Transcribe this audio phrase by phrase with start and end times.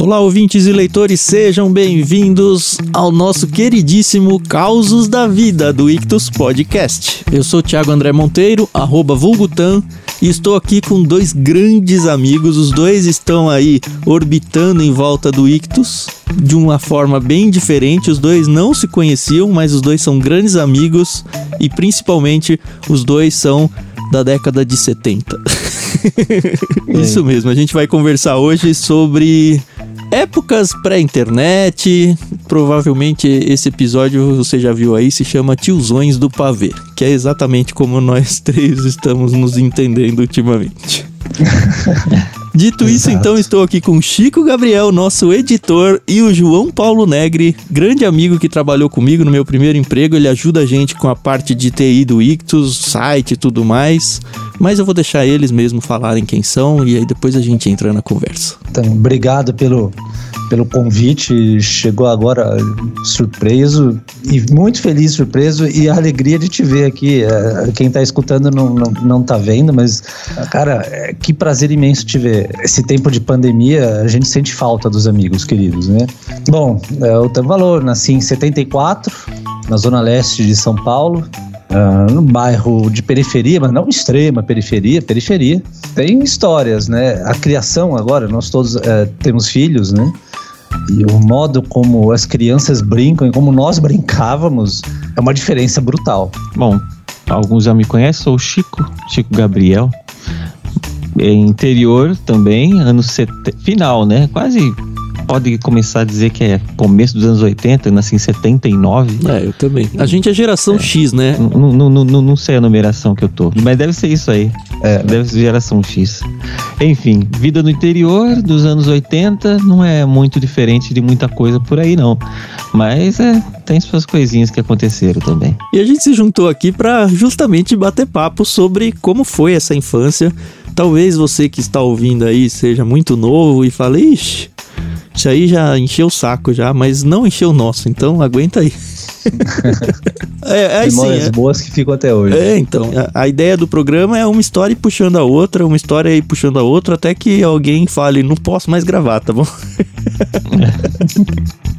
[0.00, 7.22] Olá, ouvintes e leitores, sejam bem-vindos ao nosso queridíssimo Causos da Vida do Ictus Podcast.
[7.30, 9.82] Eu sou Thiago André Monteiro, arroba Vulgutan,
[10.22, 12.56] e estou aqui com dois grandes amigos.
[12.56, 18.10] Os dois estão aí orbitando em volta do Ictus de uma forma bem diferente.
[18.10, 21.26] Os dois não se conheciam, mas os dois são grandes amigos
[21.60, 22.58] e principalmente
[22.88, 23.68] os dois são
[24.10, 25.38] da década de 70.
[26.88, 29.60] Isso mesmo, a gente vai conversar hoje sobre
[30.10, 32.16] épocas pré-internet.
[32.48, 37.72] Provavelmente esse episódio você já viu aí, se chama Tiozões do Pavê, que é exatamente
[37.74, 41.06] como nós três estamos nos entendendo ultimamente.
[42.52, 42.96] Dito Exato.
[42.96, 48.04] isso, então estou aqui com Chico Gabriel, nosso editor, e o João Paulo Negri, grande
[48.04, 50.16] amigo que trabalhou comigo no meu primeiro emprego.
[50.16, 54.20] Ele ajuda a gente com a parte de TI do Ictus, site e tudo mais.
[54.60, 57.94] Mas eu vou deixar eles mesmo falarem quem são e aí depois a gente entra
[57.94, 58.56] na conversa.
[58.70, 59.90] Então, obrigado pelo
[60.50, 61.62] pelo convite.
[61.62, 62.56] Chegou agora
[63.04, 67.22] surpreso e muito feliz, surpreso e a alegria de te ver aqui.
[67.22, 70.02] É, quem está escutando não, não, não tá vendo, mas,
[70.50, 72.50] cara, é, que prazer imenso te ver.
[72.62, 76.06] Esse tempo de pandemia, a gente sente falta dos amigos queridos, né?
[76.48, 79.14] Bom, eu tenho valor, nasci em 74,
[79.68, 81.24] na zona leste de São Paulo.
[81.70, 85.62] Uh, bairro de periferia, mas não extrema periferia, periferia.
[85.94, 87.22] Tem histórias, né?
[87.24, 88.80] A criação agora, nós todos uh,
[89.20, 90.12] temos filhos, né?
[90.90, 94.82] E o modo como as crianças brincam e como nós brincávamos
[95.16, 96.32] é uma diferença brutal.
[96.56, 96.80] Bom,
[97.28, 99.90] alguns já me conhecem, sou o Chico, Chico Gabriel.
[101.18, 103.30] É interior também, anos set...
[103.62, 104.28] final, né?
[104.32, 104.74] Quase
[105.26, 109.18] pode começar a dizer que é começo dos anos 80, eu nasci em 79.
[109.28, 109.88] É, eu também.
[109.98, 110.78] A gente é geração é.
[110.78, 111.36] X, né?
[111.38, 114.50] Não, não, não, não sei a numeração que eu tô, mas deve ser isso aí.
[114.82, 115.02] É.
[115.02, 116.20] Deve ser geração X.
[116.80, 121.78] Enfim, vida no interior dos anos 80 não é muito diferente de muita coisa por
[121.78, 122.18] aí, não.
[122.72, 125.56] Mas é, tem suas coisinhas que aconteceram também.
[125.72, 130.32] E a gente se juntou aqui para justamente bater papo sobre como foi essa infância.
[130.74, 134.50] Talvez você que está ouvindo aí seja muito novo e fale, ixi,
[135.14, 138.72] isso aí já encheu o saco já, mas não encheu o nosso, então aguenta aí.
[140.46, 142.38] é, é assim, é, boas que ficam até hoje.
[142.38, 142.90] É, então.
[143.14, 146.58] A, a, ideia do programa é uma história puxando a outra, uma história aí puxando
[146.58, 149.46] a outra, até que alguém fale, não posso mais gravar, tá bom?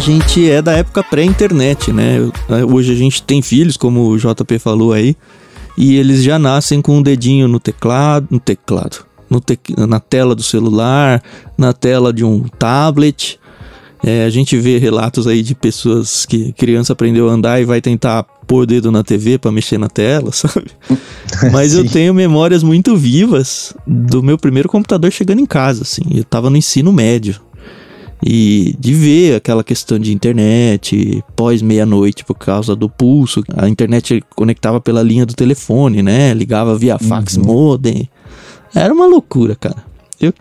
[0.00, 2.16] gente é da época pré-internet, né?
[2.72, 5.14] Hoje a gente tem filhos, como o JP falou aí,
[5.76, 10.34] e eles já nascem com um dedinho no teclado, no teclado, no te, na tela
[10.34, 11.22] do celular,
[11.56, 13.38] na tela de um tablet.
[14.02, 17.82] É, a gente vê relatos aí de pessoas que criança aprendeu a andar e vai
[17.82, 20.70] tentar pôr o dedo na TV para mexer na tela, sabe?
[21.52, 26.02] Mas eu tenho memórias muito vivas do meu primeiro computador chegando em casa, assim.
[26.10, 27.40] Eu tava no ensino médio
[28.22, 33.42] e de ver aquela questão de internet pós meia-noite por causa do pulso.
[33.56, 36.34] A internet conectava pela linha do telefone, né?
[36.34, 37.44] Ligava via fax uhum.
[37.44, 38.10] modem.
[38.74, 39.90] Era uma loucura, cara.
[40.20, 40.34] Eu,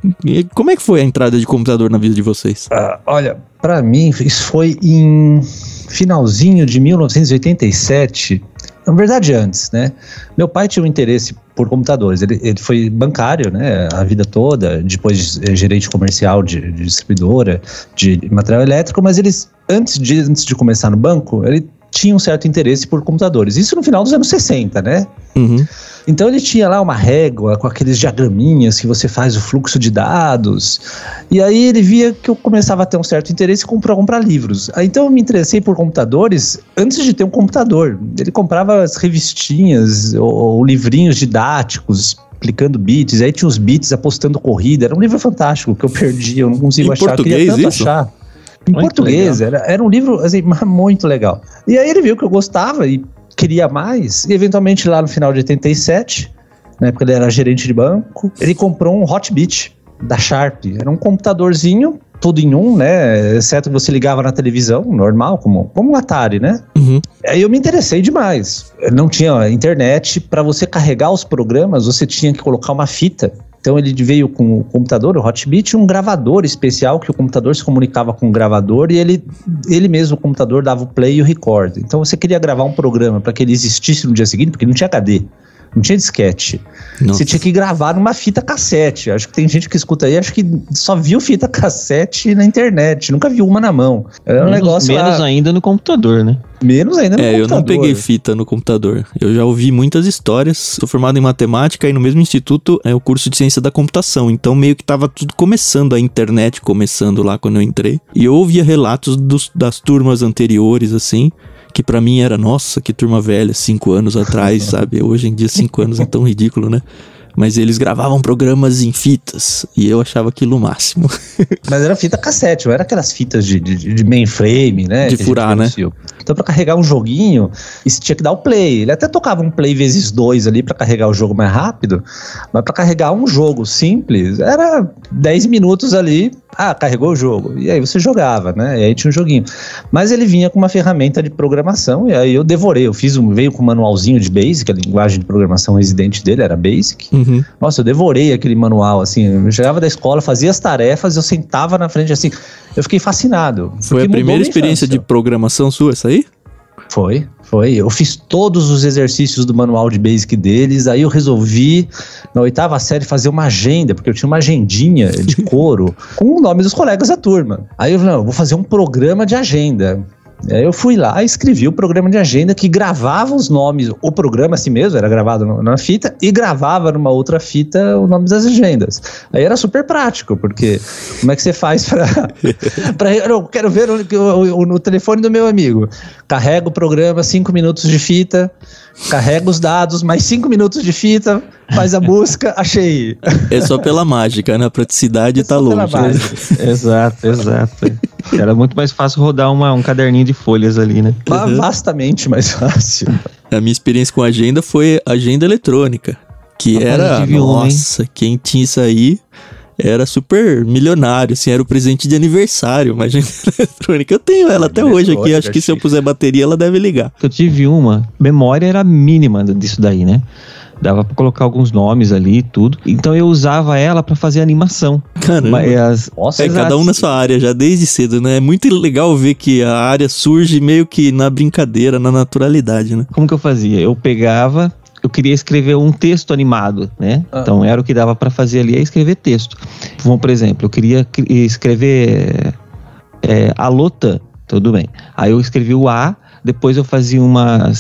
[0.54, 2.68] como é que foi a entrada de computador na vida de vocês?
[2.68, 5.42] Uh, olha, para mim isso foi em
[5.88, 8.44] finalzinho de 1987.
[8.86, 9.94] Na verdade, antes, né?
[10.38, 12.22] Meu pai tinha um interesse por computadores.
[12.22, 17.62] Ele, ele foi bancário, né, a vida toda, depois gerente comercial de, de, distribuidora
[17.98, 22.20] de material elétrico, mas eles, antes de, antes de começar no banco, ele tinha um
[22.20, 23.58] certo interesse por computadores.
[23.58, 25.08] Isso no final dos anos 60, né?
[25.36, 25.66] Uhum.
[26.08, 29.92] Então ele tinha lá uma régua com aqueles diagraminhas que você faz o fluxo de
[29.92, 30.82] dados.
[31.30, 34.20] E aí ele via que eu começava a ter um certo interesse e comprou comprar
[34.20, 34.72] livros.
[34.74, 38.00] Aí, então eu me interessei por computadores antes de ter um computador.
[38.18, 44.40] Ele comprava as revistinhas ou, ou livrinhos didáticos explicando bits, aí tinha os bits apostando
[44.40, 44.86] corrida.
[44.86, 47.08] Era um livro fantástico que eu perdi, eu não consigo em achar.
[47.08, 47.84] Português, eu queria tanto isso?
[47.84, 48.19] achar.
[48.68, 51.42] Em muito português, era, era um livro assim, muito legal.
[51.68, 53.04] E aí ele viu que eu gostava e
[53.36, 56.34] queria mais, e eventualmente lá no final de 87,
[56.80, 60.66] na época ele era gerente de banco, ele comprou um Hotbit da Sharp.
[60.80, 63.38] Era um computadorzinho, tudo em um, né?
[63.38, 66.62] Exceto que você ligava na televisão, normal, como, como um Atari, né?
[66.78, 67.02] Uhum.
[67.28, 68.74] Aí eu me interessei demais.
[68.92, 73.78] Não tinha internet, para você carregar os programas, você tinha que colocar uma fita Então
[73.78, 78.14] ele veio com o computador, o Hotbit, um gravador especial que o computador se comunicava
[78.14, 79.24] com o gravador e ele,
[79.70, 81.78] ele mesmo, o computador, dava o play e o record.
[81.78, 84.74] Então você queria gravar um programa para que ele existisse no dia seguinte, porque não
[84.74, 85.26] tinha HD.
[85.76, 86.60] Não tinha disquete.
[87.02, 87.20] Nossa.
[87.20, 89.12] Você tinha que gravar numa fita cassete.
[89.12, 93.12] Acho que tem gente que escuta aí, acho que só viu fita cassete na internet,
[93.12, 94.06] nunca viu uma na mão.
[94.26, 94.94] Era um menos, negócio.
[94.94, 95.26] Menos lá...
[95.26, 96.38] ainda no computador, né?
[96.62, 97.40] Menos ainda no é, computador.
[97.40, 99.06] É, eu não peguei fita no computador.
[99.20, 100.58] Eu já ouvi muitas histórias.
[100.58, 104.30] Sou formado em matemática e no mesmo instituto é o curso de ciência da computação.
[104.30, 108.00] Então meio que tava tudo começando, a internet começando lá quando eu entrei.
[108.14, 111.32] E eu ouvia relatos dos, das turmas anteriores, assim
[111.74, 115.02] que para mim era, nossa, que turma velha, cinco anos atrás, sabe?
[115.02, 116.82] Hoje em dia, cinco anos é tão ridículo, né?
[117.38, 121.10] Mas eles gravavam programas em fitas e eu achava aquilo o máximo.
[121.70, 125.08] Mas era fita cassete, não era aquelas fitas de, de, de mainframe, né?
[125.08, 125.72] De furar, né?
[126.22, 127.50] Então, para carregar um joguinho,
[127.86, 128.82] você tinha que dar o play.
[128.82, 132.04] Ele até tocava um play vezes dois ali para carregar o jogo mais rápido,
[132.52, 137.58] mas para carregar um jogo simples, era 10 minutos ali ah, carregou o jogo.
[137.58, 138.80] E aí você jogava, né?
[138.80, 139.44] E aí tinha um joguinho.
[139.92, 142.88] Mas ele vinha com uma ferramenta de programação, e aí eu devorei.
[142.88, 146.42] Eu fiz um, veio com um manualzinho de Basic, a linguagem de programação residente dele
[146.42, 147.08] era Basic.
[147.14, 147.44] Uhum.
[147.62, 149.26] Nossa, eu devorei aquele manual, assim.
[149.26, 152.32] Eu chegava da escola, fazia as tarefas, eu sentava na frente, assim.
[152.76, 153.74] Eu fiquei fascinado.
[153.82, 156.26] Foi a primeira experiência de programação sua, essa aí?
[156.90, 157.74] Foi, foi.
[157.74, 161.90] Eu fiz todos os exercícios do manual de Basic deles, aí eu resolvi,
[162.34, 166.42] na oitava série, fazer uma agenda, porque eu tinha uma agendinha de couro com o
[166.42, 167.66] nome dos colegas da turma.
[167.78, 170.06] Aí eu falei, não, eu vou fazer um programa de agenda.
[170.48, 174.70] Eu fui lá, escrevi o programa de agenda que gravava os nomes, o programa assim
[174.70, 179.02] mesmo, era gravado na fita, e gravava numa outra fita o nome das agendas.
[179.34, 180.80] Aí era super prático, porque
[181.20, 182.08] como é que você faz para.
[183.28, 185.90] eu quero ver no, no telefone do meu amigo.
[186.28, 188.50] Carrega o programa, cinco minutos de fita,
[189.10, 191.42] carrega os dados, mais cinco minutos de fita,
[191.74, 193.18] faz a busca, achei.
[193.52, 194.66] É só pela mágica, né?
[194.66, 195.96] A praticidade é tá longe.
[196.60, 197.92] exato, exato.
[198.34, 201.14] Era muito mais fácil rodar uma, um caderninho de folhas ali, né?
[201.30, 201.58] Uhum.
[201.58, 203.08] Bastamente mais fácil.
[203.52, 206.18] A minha experiência com agenda foi agenda eletrônica.
[206.58, 209.20] Que a era, nossa, quem tinha isso aí
[209.82, 213.28] era super milionário, assim, era o presente de aniversário, uma agenda
[213.58, 214.14] eletrônica.
[214.14, 217.14] Eu tenho ela até hoje aqui, acho que se eu puser bateria ela deve ligar.
[217.24, 220.22] Eu tive uma, memória era mínima disso daí, né?
[220.82, 222.78] Dava para colocar alguns nomes ali e tudo.
[222.86, 225.04] Então eu usava ela para fazer animação.
[225.20, 225.60] Caramba.
[225.60, 226.10] As...
[226.18, 228.38] Nossa, é, cada um na sua área já desde cedo, né?
[228.38, 233.06] É muito legal ver que a área surge meio que na brincadeira, na naturalidade, né?
[233.12, 233.80] Como que eu fazia?
[233.80, 234.74] Eu pegava,
[235.04, 237.26] eu queria escrever um texto animado, né?
[237.32, 237.42] Ah.
[237.42, 239.58] Então era o que dava para fazer ali, é escrever texto.
[240.04, 242.54] Bom, por exemplo, eu queria escrever
[243.22, 244.88] é, a Lota, tudo bem.
[245.16, 247.72] Aí eu escrevi o A, depois eu fazia uma,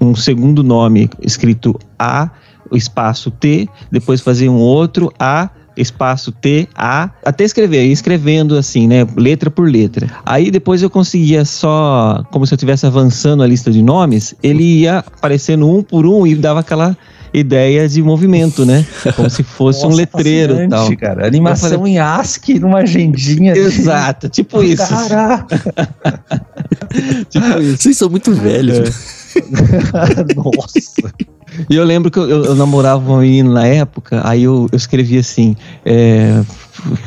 [0.00, 2.30] um segundo nome escrito A,
[2.72, 9.06] espaço T, depois fazia um outro A, espaço T, A, até escrever, escrevendo assim, né,
[9.16, 10.06] letra por letra.
[10.24, 14.80] Aí depois eu conseguia só, como se eu estivesse avançando a lista de nomes, ele
[14.80, 16.96] ia aparecendo um por um e dava aquela
[17.32, 18.86] ideia de movimento, né?
[19.16, 20.96] Como se fosse Nossa, um letreiro e tal.
[20.96, 21.26] cara.
[21.26, 23.56] Animação falei, em ASCII numa agendinha.
[23.56, 24.86] Exato, tipo isso.
[24.86, 25.58] Caraca!
[27.30, 27.82] tipo isso.
[27.82, 28.78] Vocês são muito velhos.
[28.78, 29.22] É.
[30.36, 31.12] Nossa.
[31.68, 34.76] E eu lembro que eu, eu, eu, namorava uma menina na época, aí eu, eu
[34.76, 35.54] escrevi assim,
[35.84, 36.42] é,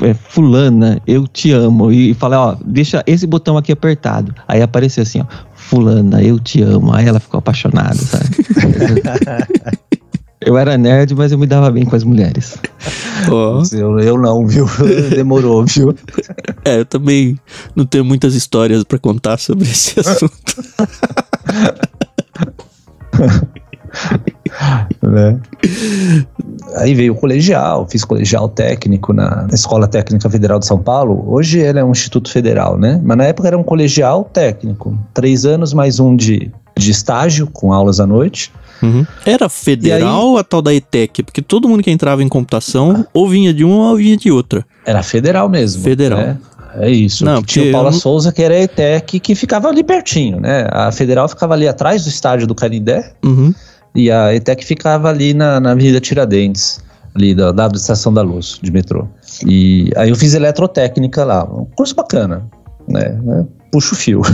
[0.02, 1.92] é, fulana, eu te amo.
[1.92, 4.34] E, e falei, ó, deixa esse botão aqui apertado.
[4.48, 6.94] Aí apareceu assim, ó, fulana, eu te amo.
[6.94, 8.26] Aí ela ficou apaixonada, sabe?
[10.46, 12.56] Eu era nerd, mas eu me dava bem com as mulheres.
[13.32, 13.64] Oh.
[13.76, 14.68] Eu, eu não, viu?
[15.10, 15.96] Demorou, viu?
[16.64, 17.40] É, eu também
[17.76, 20.64] não tenho muitas histórias para contar sobre esse assunto.
[25.02, 25.40] né?
[26.76, 31.26] Aí veio o colegial, fiz colegial técnico na, Escola Técnica Federal de São Paulo.
[31.28, 33.02] Hoje ele é um instituto federal, né?
[33.04, 34.96] Mas na época era um colegial técnico.
[35.12, 38.52] Três anos mais um de, de estágio, com aulas à noite.
[38.82, 39.06] Uhum.
[39.26, 41.24] Era federal aí, a tal da ETEC?
[41.24, 44.66] Porque todo mundo que entrava em computação ou vinha de uma ou vinha de outra.
[44.86, 45.84] Era federal mesmo.
[45.84, 46.20] Federal.
[46.20, 46.38] Né?
[46.78, 47.24] É isso.
[47.24, 47.98] Não, tinha o Paula não...
[47.98, 50.68] Souza, que era a ETEC, que ficava ali pertinho, né?
[50.72, 53.14] A federal ficava ali atrás do estádio do Canindé.
[53.24, 53.54] Uhum.
[53.96, 56.82] E a ETEC ficava ali na, na Avenida Tiradentes,
[57.16, 59.08] ali da, da Estação da Luz, de metrô.
[59.48, 62.46] E aí eu fiz eletrotécnica lá, um curso bacana,
[62.88, 63.18] né?
[63.76, 64.22] Puxa o fio.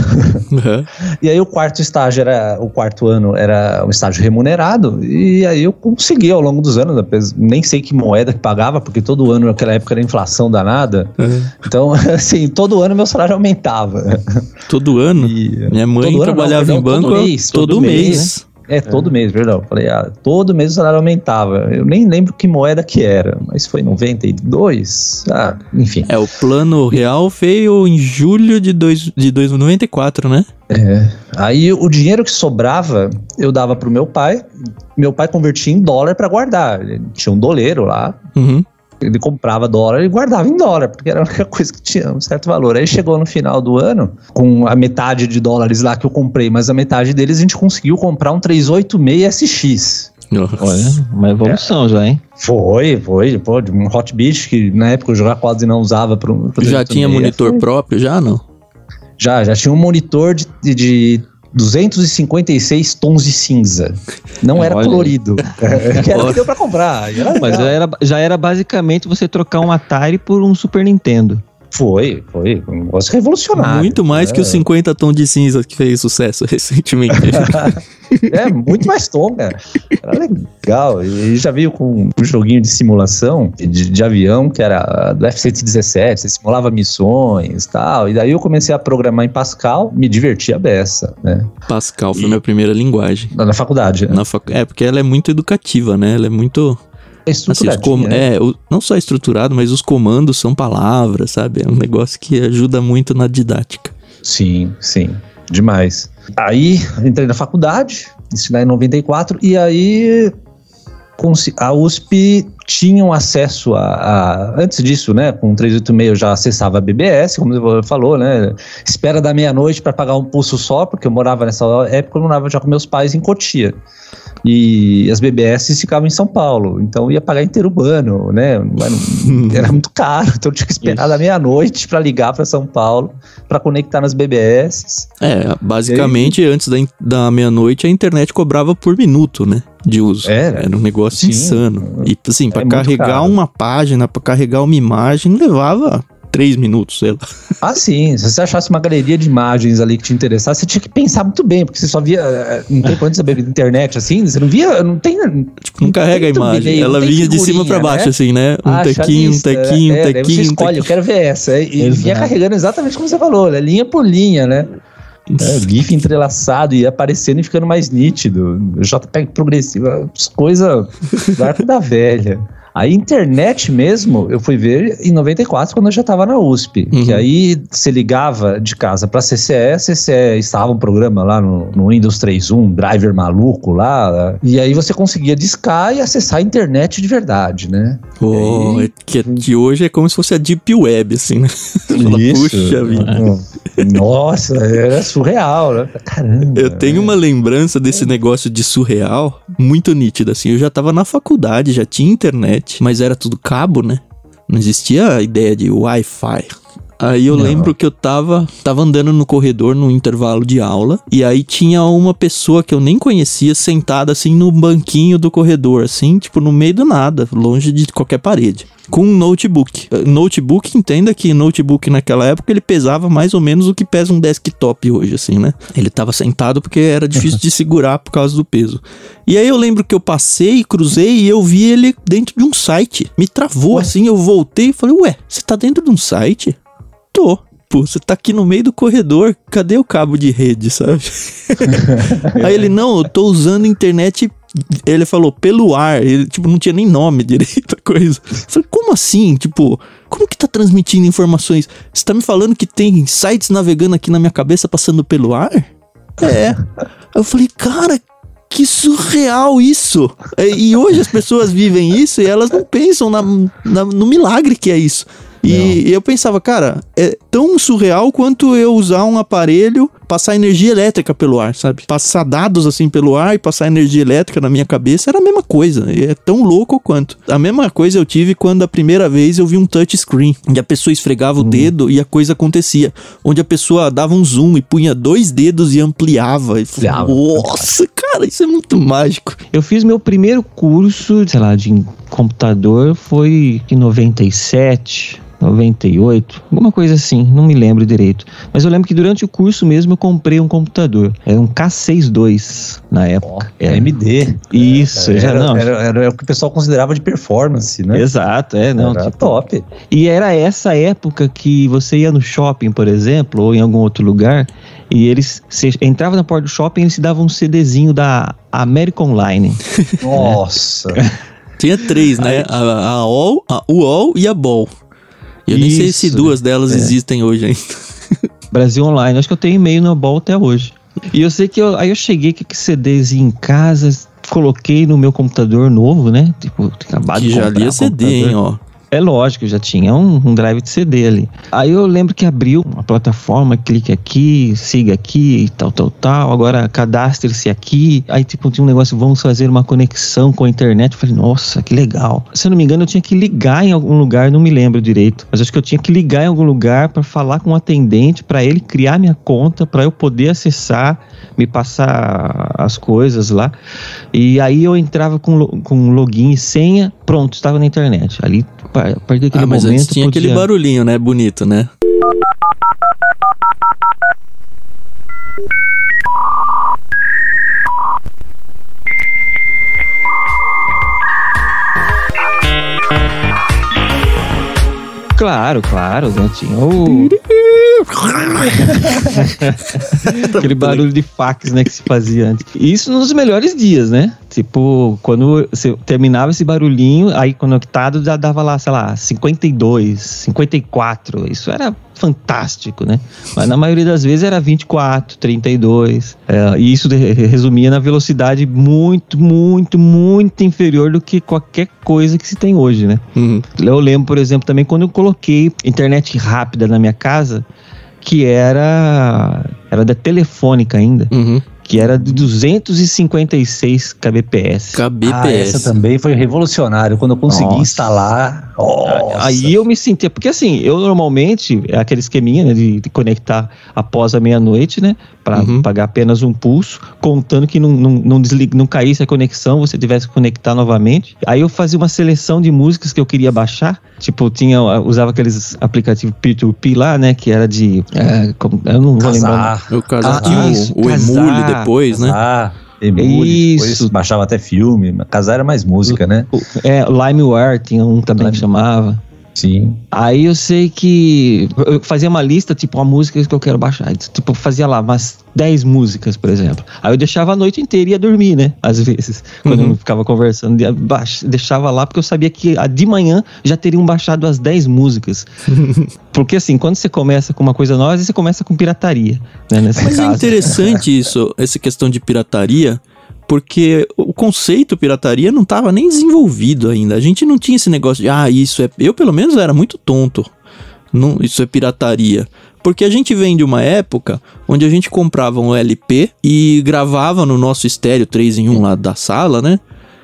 [0.52, 0.84] Uhum.
[1.22, 5.62] e aí o quarto estágio era, o quarto ano era um estágio remunerado, e aí
[5.62, 7.02] eu consegui ao longo dos anos,
[7.36, 11.08] nem sei que moeda que pagava, porque todo ano naquela época era inflação danada.
[11.18, 11.42] Uhum.
[11.66, 14.20] Então, assim, todo ano meu salário aumentava.
[14.68, 15.26] Todo ano?
[15.26, 17.50] E, Minha mãe trabalhava ano, não, em banco todo mês.
[17.50, 18.08] Todo, todo mês.
[18.08, 18.51] mês.
[18.72, 19.12] É, todo é.
[19.12, 19.62] mês, perdão.
[19.68, 21.68] Falei, ah, todo mês o salário aumentava.
[21.70, 25.24] Eu nem lembro que moeda que era, mas foi 92.
[25.30, 26.04] Ah, enfim.
[26.08, 30.44] É, o plano real veio em julho de, dois, de 2094, né?
[30.70, 31.06] É.
[31.36, 34.42] Aí o dinheiro que sobrava, eu dava pro meu pai.
[34.96, 36.80] Meu pai convertia em dólar para guardar.
[36.80, 38.14] Ele tinha um doleiro lá.
[38.34, 38.64] Uhum
[39.06, 42.20] ele comprava dólar e guardava em dólar, porque era a única coisa que tinha um
[42.20, 42.76] certo valor.
[42.76, 46.50] Aí chegou no final do ano, com a metade de dólares lá que eu comprei,
[46.50, 50.12] mas a metade deles a gente conseguiu comprar um 386SX.
[50.30, 50.56] Nossa.
[50.64, 51.88] Olha, uma evolução é.
[51.88, 52.20] já, hein?
[52.36, 53.38] Foi, foi.
[53.38, 56.84] Pô, um Hot Beach que na época eu já quase não usava pro, pro Já
[56.84, 57.58] tinha monitor foi.
[57.58, 58.40] próprio, já não?
[59.18, 61.22] Já, já tinha um monitor de, de
[61.54, 63.94] 256 tons de cinza.
[64.42, 64.86] Não era Olha.
[64.86, 65.36] colorido.
[66.04, 67.08] que era que deu pra comprar.
[67.40, 71.42] Mas já era, já era basicamente você trocar um Atari por um Super Nintendo.
[71.72, 72.62] Foi, foi.
[72.68, 73.78] Um negócio revolucionário.
[73.78, 74.34] Muito mais é.
[74.34, 77.14] que os 50 tons de cinza que fez sucesso recentemente.
[78.30, 79.56] é, muito mais tom, cara.
[80.02, 81.02] Era legal.
[81.02, 86.18] E já veio com um joguinho de simulação de, de avião, que era do F-117.
[86.18, 88.06] Você simulava missões e tal.
[88.06, 91.42] E daí eu comecei a programar em Pascal, me divertia a beça, né?
[91.66, 92.26] Pascal foi e...
[92.26, 93.30] minha primeira linguagem.
[93.34, 94.14] Na faculdade, né?
[94.14, 94.42] Na fac...
[94.50, 96.16] É, porque ela é muito educativa, né?
[96.16, 96.76] Ela é muito
[97.26, 97.80] é estruturado.
[97.80, 98.34] Assim, né?
[98.34, 101.62] É, o, não só estruturado, mas os comandos são palavras, sabe?
[101.62, 103.92] É um negócio que ajuda muito na didática.
[104.22, 105.10] Sim, sim.
[105.50, 106.10] Demais.
[106.36, 110.32] Aí entrei na faculdade, isso em 94, e aí
[111.58, 115.30] a USP tinha um acesso a, a, Antes disso, né?
[115.30, 118.54] Com 386 eu já acessava a BBS, como você falou, né?
[118.84, 122.48] Espera da meia-noite para pagar um pulso só, porque eu morava nessa época, eu morava
[122.50, 123.74] já com meus pais em Cotia.
[124.44, 128.60] E as BBS ficavam em São Paulo, então ia pagar interurbano, né?
[129.54, 133.12] Era muito caro, então tinha que esperar da meia-noite para ligar para São Paulo
[133.48, 135.08] para conectar nas BBS.
[135.20, 139.62] É, basicamente antes da, da meia-noite a internet cobrava por minuto, né?
[139.84, 140.30] De uso.
[140.30, 141.28] Era, Era um negócio Sim.
[141.28, 142.02] insano.
[142.06, 147.12] E assim, para é carregar uma página, para carregar uma imagem, levava três minutos, sei
[147.12, 147.18] lá.
[147.60, 148.16] Ah, sim.
[148.16, 151.22] Se você achasse uma galeria de imagens ali que te interessasse, você tinha que pensar
[151.22, 152.20] muito bem, porque você só via.
[152.20, 154.82] Eh, não tem quando saber internet assim, você não via.
[154.82, 155.16] Não tem.
[155.62, 156.80] Tipo, não, carrega a imagem.
[156.80, 158.10] Ela vinha de cima para baixo, né?
[158.10, 158.56] assim, né?
[158.64, 160.36] Um ah, tequinho, um tequinho, um é, tequinho.
[160.36, 161.60] Você escolhe, eu quero ver essa.
[161.60, 162.02] E Exato.
[162.02, 163.60] vinha carregando exatamente como você falou, né?
[163.60, 164.66] linha por linha, né?
[165.30, 168.58] É, GIF entrelaçado e aparecendo e ficando mais nítido.
[168.78, 170.88] JPEG progressivo, coisa
[171.36, 172.40] do arco da velha.
[172.74, 176.88] A internet mesmo, eu fui ver em 94, quando eu já estava na USP.
[176.92, 177.04] Uhum.
[177.04, 181.88] Que aí você ligava de casa para CCE, CCE estava um programa lá no, no
[181.88, 187.08] Windows 3.1, driver maluco lá, e aí você conseguia discar e acessar a internet de
[187.08, 187.98] verdade, né?
[188.20, 188.92] Oh, aí...
[189.04, 191.48] que, que hoje é como se fosse a Deep Web, assim, né?
[192.18, 192.50] Isso.
[192.50, 193.38] Puxa vida.
[193.92, 195.88] Nossa, era surreal, né?
[196.04, 196.60] Caramba.
[196.60, 200.50] Eu tenho uma lembrança desse negócio de surreal muito nítida, assim.
[200.50, 204.00] Eu já estava na faculdade, já tinha internet internet, mas era tudo cabo, né?
[204.48, 206.48] Não existia a ideia de Wi-Fi.
[207.02, 207.42] Aí eu Não.
[207.42, 211.82] lembro que eu tava, tava andando no corredor no intervalo de aula e aí tinha
[211.82, 216.52] uma pessoa que eu nem conhecia sentada assim no banquinho do corredor, assim, tipo no
[216.52, 219.88] meio do nada, longe de qualquer parede com um notebook.
[219.90, 224.12] Eh, notebook, entenda que notebook naquela época ele pesava mais ou menos o que pesa
[224.12, 225.54] um desktop hoje, assim, né?
[225.74, 228.82] Ele tava sentado porque era difícil de segurar por causa do peso.
[229.26, 232.52] E aí eu lembro que eu passei, cruzei e eu vi ele dentro de um
[232.52, 233.10] site.
[233.16, 233.82] Me travou ué?
[233.82, 236.56] assim, eu voltei e falei, ué, você tá dentro de um site?
[237.12, 237.38] Tô.
[237.68, 241.02] Pô, você tá aqui no meio do corredor, cadê o cabo de rede, sabe?
[242.44, 244.30] aí ele, não, eu tô usando internet
[244.84, 248.20] ele falou pelo ar, ele, tipo, não tinha nem nome direito a coisa.
[248.30, 249.34] Eu falei, como assim?
[249.36, 251.68] Tipo, como que tá transmitindo informações?
[251.92, 255.52] Você tá me falando que tem sites navegando aqui na minha cabeça passando pelo ar?
[256.20, 256.54] É.
[257.14, 257.98] eu falei, cara,
[258.50, 260.10] que surreal isso!
[260.38, 263.22] E hoje as pessoas vivem isso e elas não pensam na,
[263.64, 265.06] na, no milagre que é isso.
[265.42, 271.14] E eu pensava, cara, é tão surreal quanto eu usar um aparelho, passar energia elétrica
[271.14, 271.84] pelo ar, sabe?
[271.86, 275.42] Passar dados assim pelo ar e passar energia elétrica na minha cabeça era a mesma
[275.42, 275.86] coisa.
[275.90, 277.18] É tão louco quanto.
[277.28, 280.62] A mesma coisa eu tive quando a primeira vez eu vi um touchscreen, onde a
[280.62, 281.42] pessoa esfregava hum.
[281.42, 282.92] o dedo e a coisa acontecia.
[283.24, 286.60] Onde a pessoa dava um zoom e punha dois dedos e ampliava.
[286.60, 289.34] E falava, Nossa, cara, isso é muito mágico.
[289.52, 295.20] Eu fiz meu primeiro curso, sei lá, de computador foi em 97.
[295.42, 298.24] 98, alguma coisa assim, não me lembro direito.
[298.52, 301.12] Mas eu lembro que durante o curso mesmo comprei um computador.
[301.26, 303.52] Era um K62 na época.
[303.60, 304.38] Oh, AMD.
[304.52, 305.56] Isso, era, já não.
[305.56, 308.00] Era, era, era, o que o pessoal considerava de performance, né?
[308.00, 308.92] Exato, é, não.
[308.92, 309.64] Era tipo, top.
[309.90, 314.04] E era essa época que você ia no shopping, por exemplo, ou em algum outro
[314.04, 314.46] lugar,
[314.90, 315.42] e eles
[315.80, 319.56] entravam na porta do shopping e eles se davam um CDzinho da American Online.
[320.02, 320.92] Nossa.
[321.58, 322.44] Tinha três, né?
[322.48, 324.68] A, a AOL, a UOL e a BOL.
[325.46, 326.76] Eu Isso, nem sei se duas delas é.
[326.76, 327.58] existem hoje ainda.
[328.52, 330.72] Brasil Online, acho que eu tenho e-mail na BOL até hoje.
[331.12, 333.90] E eu sei que eu, aí eu cheguei com CDzinho em casa,
[334.28, 336.34] coloquei no meu computador novo, né?
[336.38, 338.56] Tipo, acabado que de já lia CD, hein, ó.
[338.92, 341.26] É lógico, já tinha um, um, drive de CD ali.
[341.50, 346.30] Aí eu lembro que abriu uma plataforma, clique aqui, siga aqui, tal, tal, tal.
[346.30, 348.04] Agora cadastre-se aqui.
[348.06, 350.92] Aí, tipo, tinha um negócio, vamos fazer uma conexão com a internet.
[350.92, 352.22] Eu falei, nossa, que legal.
[352.34, 354.78] Se eu não me engano, eu tinha que ligar em algum lugar, não me lembro
[354.78, 355.26] direito.
[355.32, 357.56] Mas acho que eu tinha que ligar em algum lugar para falar com o um
[357.56, 361.00] atendente, para ele criar minha conta, para eu poder acessar,
[361.38, 363.50] me passar as coisas lá.
[364.12, 368.18] E aí eu entrava com, com login e senha, pronto, estava na internet.
[368.22, 368.44] Ali
[368.90, 369.86] a partir daquele ah, mas momento.
[369.88, 370.20] tinha podia...
[370.20, 370.98] aquele barulhinho, né?
[370.98, 371.68] Bonito, né?
[385.22, 386.28] Claro, claro, né?
[386.34, 387.08] Tinha o.
[390.36, 392.44] Aquele barulho de fax, né, que se fazia antes.
[392.56, 394.12] Isso nos melhores dias, né?
[394.28, 401.30] Tipo, quando você terminava esse barulhinho, aí conectado já dava lá, sei lá, 52, 54.
[401.30, 402.98] Isso era fantástico, né?
[403.36, 406.16] Mas na maioria das vezes era 24, 32.
[406.26, 412.26] É, e isso resumia na velocidade muito, muito, muito inferior do que qualquer coisa que
[412.26, 412.98] se tem hoje, né?
[413.14, 413.40] Uhum.
[413.60, 417.46] Eu lembro, por exemplo, também quando eu coloquei internet rápida na minha casa,
[418.00, 421.06] que era era da Telefônica ainda.
[421.12, 424.74] Uhum que era de 256 kbps.
[424.74, 425.12] kbps.
[425.12, 427.62] Ah, essa também foi revolucionário quando eu consegui Nossa.
[427.62, 428.52] instalar.
[428.58, 429.26] Nossa.
[429.26, 433.48] Aí eu me sentia, porque assim, eu normalmente é aquele esqueminha né, de, de conectar
[433.74, 435.62] após a meia-noite, né, para uhum.
[435.62, 439.78] pagar apenas um pulso, contando que não, não, não, desliga, não caísse a conexão, você
[439.78, 441.16] tivesse que conectar novamente.
[441.26, 445.56] Aí eu fazia uma seleção de músicas que eu queria baixar, tipo tinha usava aqueles
[445.60, 449.66] aplicativos P2P lá, né, que era de, é, como, eu não vou lembrar.
[449.70, 452.10] O casar, ah, isso, o, o Emule depois, né?
[452.12, 452.52] Ah.
[452.82, 453.88] Emule, Isso.
[453.90, 454.92] baixava até filme.
[455.08, 456.26] Casar era mais música, né?
[456.64, 459.00] É, LimeWare tinha um também que chamava.
[459.34, 459.76] Sim.
[459.90, 463.94] Aí eu sei que eu fazia uma lista, tipo, a música que eu quero baixar.
[463.96, 466.64] Tipo, fazia lá umas 10 músicas, por exemplo.
[466.82, 468.52] Aí eu deixava a noite inteira e ia dormir, né?
[468.62, 469.24] Às vezes.
[469.42, 469.70] Quando uhum.
[469.70, 470.62] eu ficava conversando,
[471.24, 475.24] deixava lá porque eu sabia que de manhã já teriam baixado as 10 músicas.
[476.12, 479.18] porque assim, quando você começa com uma coisa nova, você começa com pirataria,
[479.50, 479.60] né?
[479.60, 480.10] Nesse Mas caso.
[480.10, 482.80] é interessante isso, essa questão de pirataria
[483.26, 486.94] porque o conceito pirataria não estava nem desenvolvido ainda.
[486.94, 488.70] A gente não tinha esse negócio de, ah, isso é.
[488.78, 490.24] Eu, pelo menos, era muito tonto.
[490.92, 492.28] Não, isso é pirataria.
[492.62, 497.26] Porque a gente vem de uma época onde a gente comprava um LP e gravava
[497.26, 499.58] no nosso estéreo 3 em 1 lá da sala, né?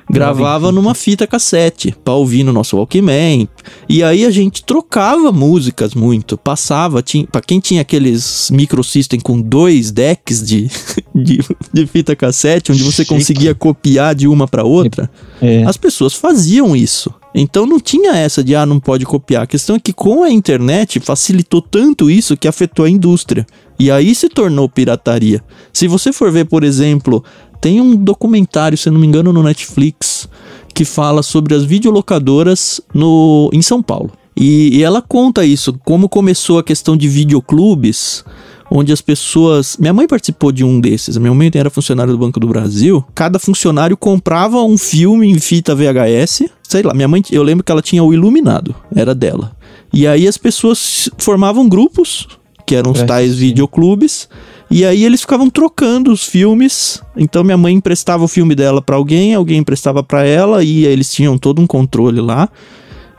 [0.09, 3.47] Gravava numa fita cassete para ouvir no nosso Walkman.
[3.87, 9.91] E aí a gente trocava músicas muito, passava, para quem tinha aqueles microsystem com dois
[9.91, 10.69] decks de,
[11.13, 11.39] de,
[11.71, 13.13] de fita cassete, onde você Chique.
[13.13, 15.09] conseguia copiar de uma para outra,
[15.41, 15.63] é.
[15.63, 17.13] as pessoas faziam isso.
[17.33, 19.43] Então não tinha essa de ah, não pode copiar.
[19.43, 23.45] A questão é que com a internet facilitou tanto isso que afetou a indústria.
[23.79, 25.41] E aí se tornou pirataria.
[25.71, 27.23] Se você for ver, por exemplo,
[27.61, 30.29] tem um documentário, se não me engano, no Netflix,
[30.73, 34.11] que fala sobre as videolocadoras no, em São Paulo.
[34.35, 38.23] E, e ela conta isso, como começou a questão de videoclubes,
[38.71, 39.75] onde as pessoas.
[39.77, 41.17] Minha mãe participou de um desses.
[41.17, 43.03] A minha mãe era funcionária do Banco do Brasil.
[43.13, 46.43] Cada funcionário comprava um filme em fita VHS.
[46.63, 49.55] Sei lá, minha mãe, eu lembro que ela tinha o Iluminado, era dela.
[49.91, 52.27] E aí as pessoas formavam grupos,
[52.65, 53.37] que eram os é, tais sim.
[53.37, 54.29] videoclubes
[54.71, 57.01] e aí eles ficavam trocando os filmes.
[57.17, 61.11] Então minha mãe emprestava o filme dela para alguém, alguém emprestava para ela e eles
[61.11, 62.49] tinham todo um controle lá.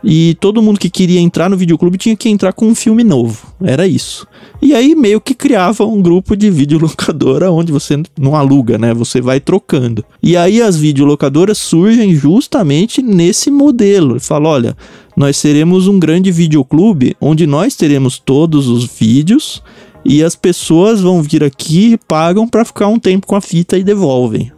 [0.02, 3.46] E todo mundo que queria entrar no videoclube tinha que entrar com um filme novo.
[3.62, 4.26] Era isso.
[4.62, 8.94] E aí meio que criava um grupo de videolocadora onde você não aluga, né?
[8.94, 10.04] Você vai trocando.
[10.22, 14.18] E aí as videolocadoras surgem justamente nesse modelo.
[14.18, 14.76] Fala, olha,
[15.14, 19.62] nós seremos um grande videoclube onde nós teremos todos os vídeos
[20.10, 23.84] e as pessoas vão vir aqui, pagam para ficar um tempo com a fita e
[23.84, 24.50] devolvem.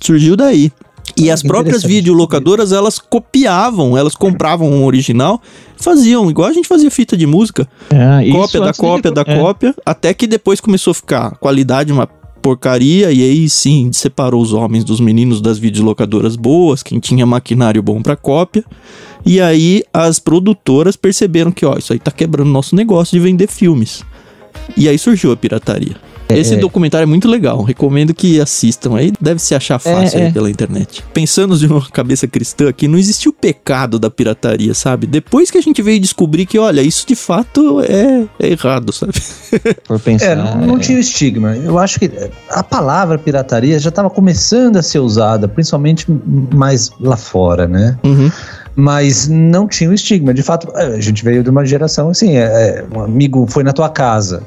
[0.00, 0.70] Surgiu daí.
[1.16, 5.42] E as próprias videolocadoras, elas copiavam, elas compravam um original,
[5.76, 7.68] faziam, igual a gente fazia fita de música.
[7.90, 9.14] É, cópia da cópia de...
[9.16, 9.36] da é.
[9.36, 12.06] cópia, até que depois começou a ficar qualidade uma
[12.40, 17.82] porcaria, e aí sim separou os homens dos meninos das videolocadoras boas, quem tinha maquinário
[17.82, 18.64] bom para cópia.
[19.26, 23.48] E aí as produtoras perceberam que, ó, isso aí tá quebrando nosso negócio de vender
[23.48, 24.04] filmes.
[24.76, 25.96] E aí surgiu a pirataria.
[26.30, 26.56] É, Esse é.
[26.58, 30.30] documentário é muito legal, recomendo que assistam aí, deve se achar fácil é, é.
[30.30, 31.04] pela internet.
[31.12, 35.06] Pensando de uma cabeça cristã aqui, não existiu o pecado da pirataria, sabe?
[35.06, 39.14] Depois que a gente veio descobrir que, olha, isso de fato é, é errado, sabe?
[39.84, 40.26] Por pensar.
[40.26, 41.56] É, não, não tinha estigma.
[41.56, 42.10] Eu acho que
[42.48, 46.06] a palavra pirataria já estava começando a ser usada, principalmente
[46.54, 47.98] mais lá fora, né?
[48.04, 48.30] Uhum
[48.80, 50.32] mas não tinha o estigma.
[50.34, 53.88] De fato, a gente veio de uma geração assim, é, um amigo foi na tua
[53.88, 54.42] casa,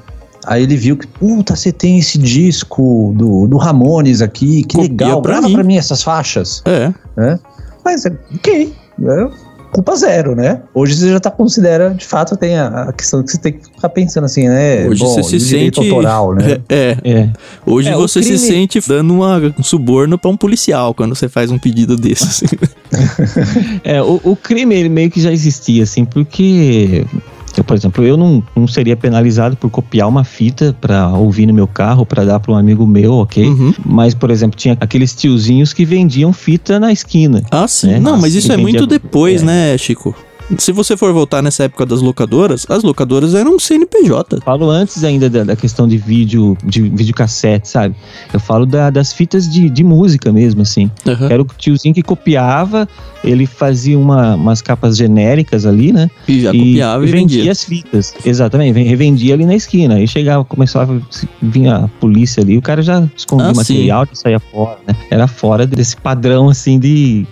[0.46, 4.90] Aí ele viu que, puta, você tem esse disco do, do Ramones aqui, que Copia
[4.90, 5.54] legal, pra grava mim.
[5.54, 6.62] pra mim essas faixas.
[6.66, 6.94] É.
[7.18, 7.40] é.
[7.84, 10.62] Mas, ok, é culpa zero, né?
[10.74, 13.66] Hoje você já tá considera, de fato, tem a, a, questão que você tem que
[13.66, 14.88] ficar pensando assim, né?
[14.88, 16.62] Hoje Bom, você se sente autoral, né?
[16.70, 17.12] É, é.
[17.12, 17.30] é.
[17.66, 18.38] Hoje é, você crime...
[18.38, 22.44] se sente dando uma, um suborno para um policial quando você faz um pedido desses.
[23.84, 27.06] é, o, o crime ele meio que já existia, assim, porque
[27.60, 31.54] eu, por exemplo, eu não, não seria penalizado por copiar uma fita para ouvir no
[31.54, 33.46] meu carro, para dar para um amigo meu, ok?
[33.46, 33.74] Uhum.
[33.86, 37.44] Mas, por exemplo, tinha aqueles tiozinhos que vendiam fita na esquina.
[37.52, 37.88] Ah, sim.
[37.88, 38.00] Né?
[38.00, 39.46] Não, mas isso é muito depois, é.
[39.46, 40.16] né, Chico?
[40.58, 44.42] Se você for voltar nessa época das locadoras, as locadoras eram CNPJ.
[44.42, 47.96] Falo antes ainda da, da questão de vídeo, de videocassete, sabe?
[48.34, 50.90] Eu falo da, das fitas de, de música mesmo, assim.
[51.06, 51.28] Uhum.
[51.30, 52.88] Era o tiozinho que copiava,
[53.24, 56.10] ele fazia uma, umas capas genéricas ali, né?
[56.28, 57.38] E já e copiava e vendia.
[57.38, 57.52] vendia.
[57.52, 58.14] as fitas.
[58.26, 59.96] Exatamente, revendia ali na esquina.
[59.96, 61.02] Aí chegava, começava,
[61.42, 64.96] vinha a polícia ali, o cara já escondia ah, material, já saía fora, né?
[65.10, 67.26] Era fora desse padrão, assim, de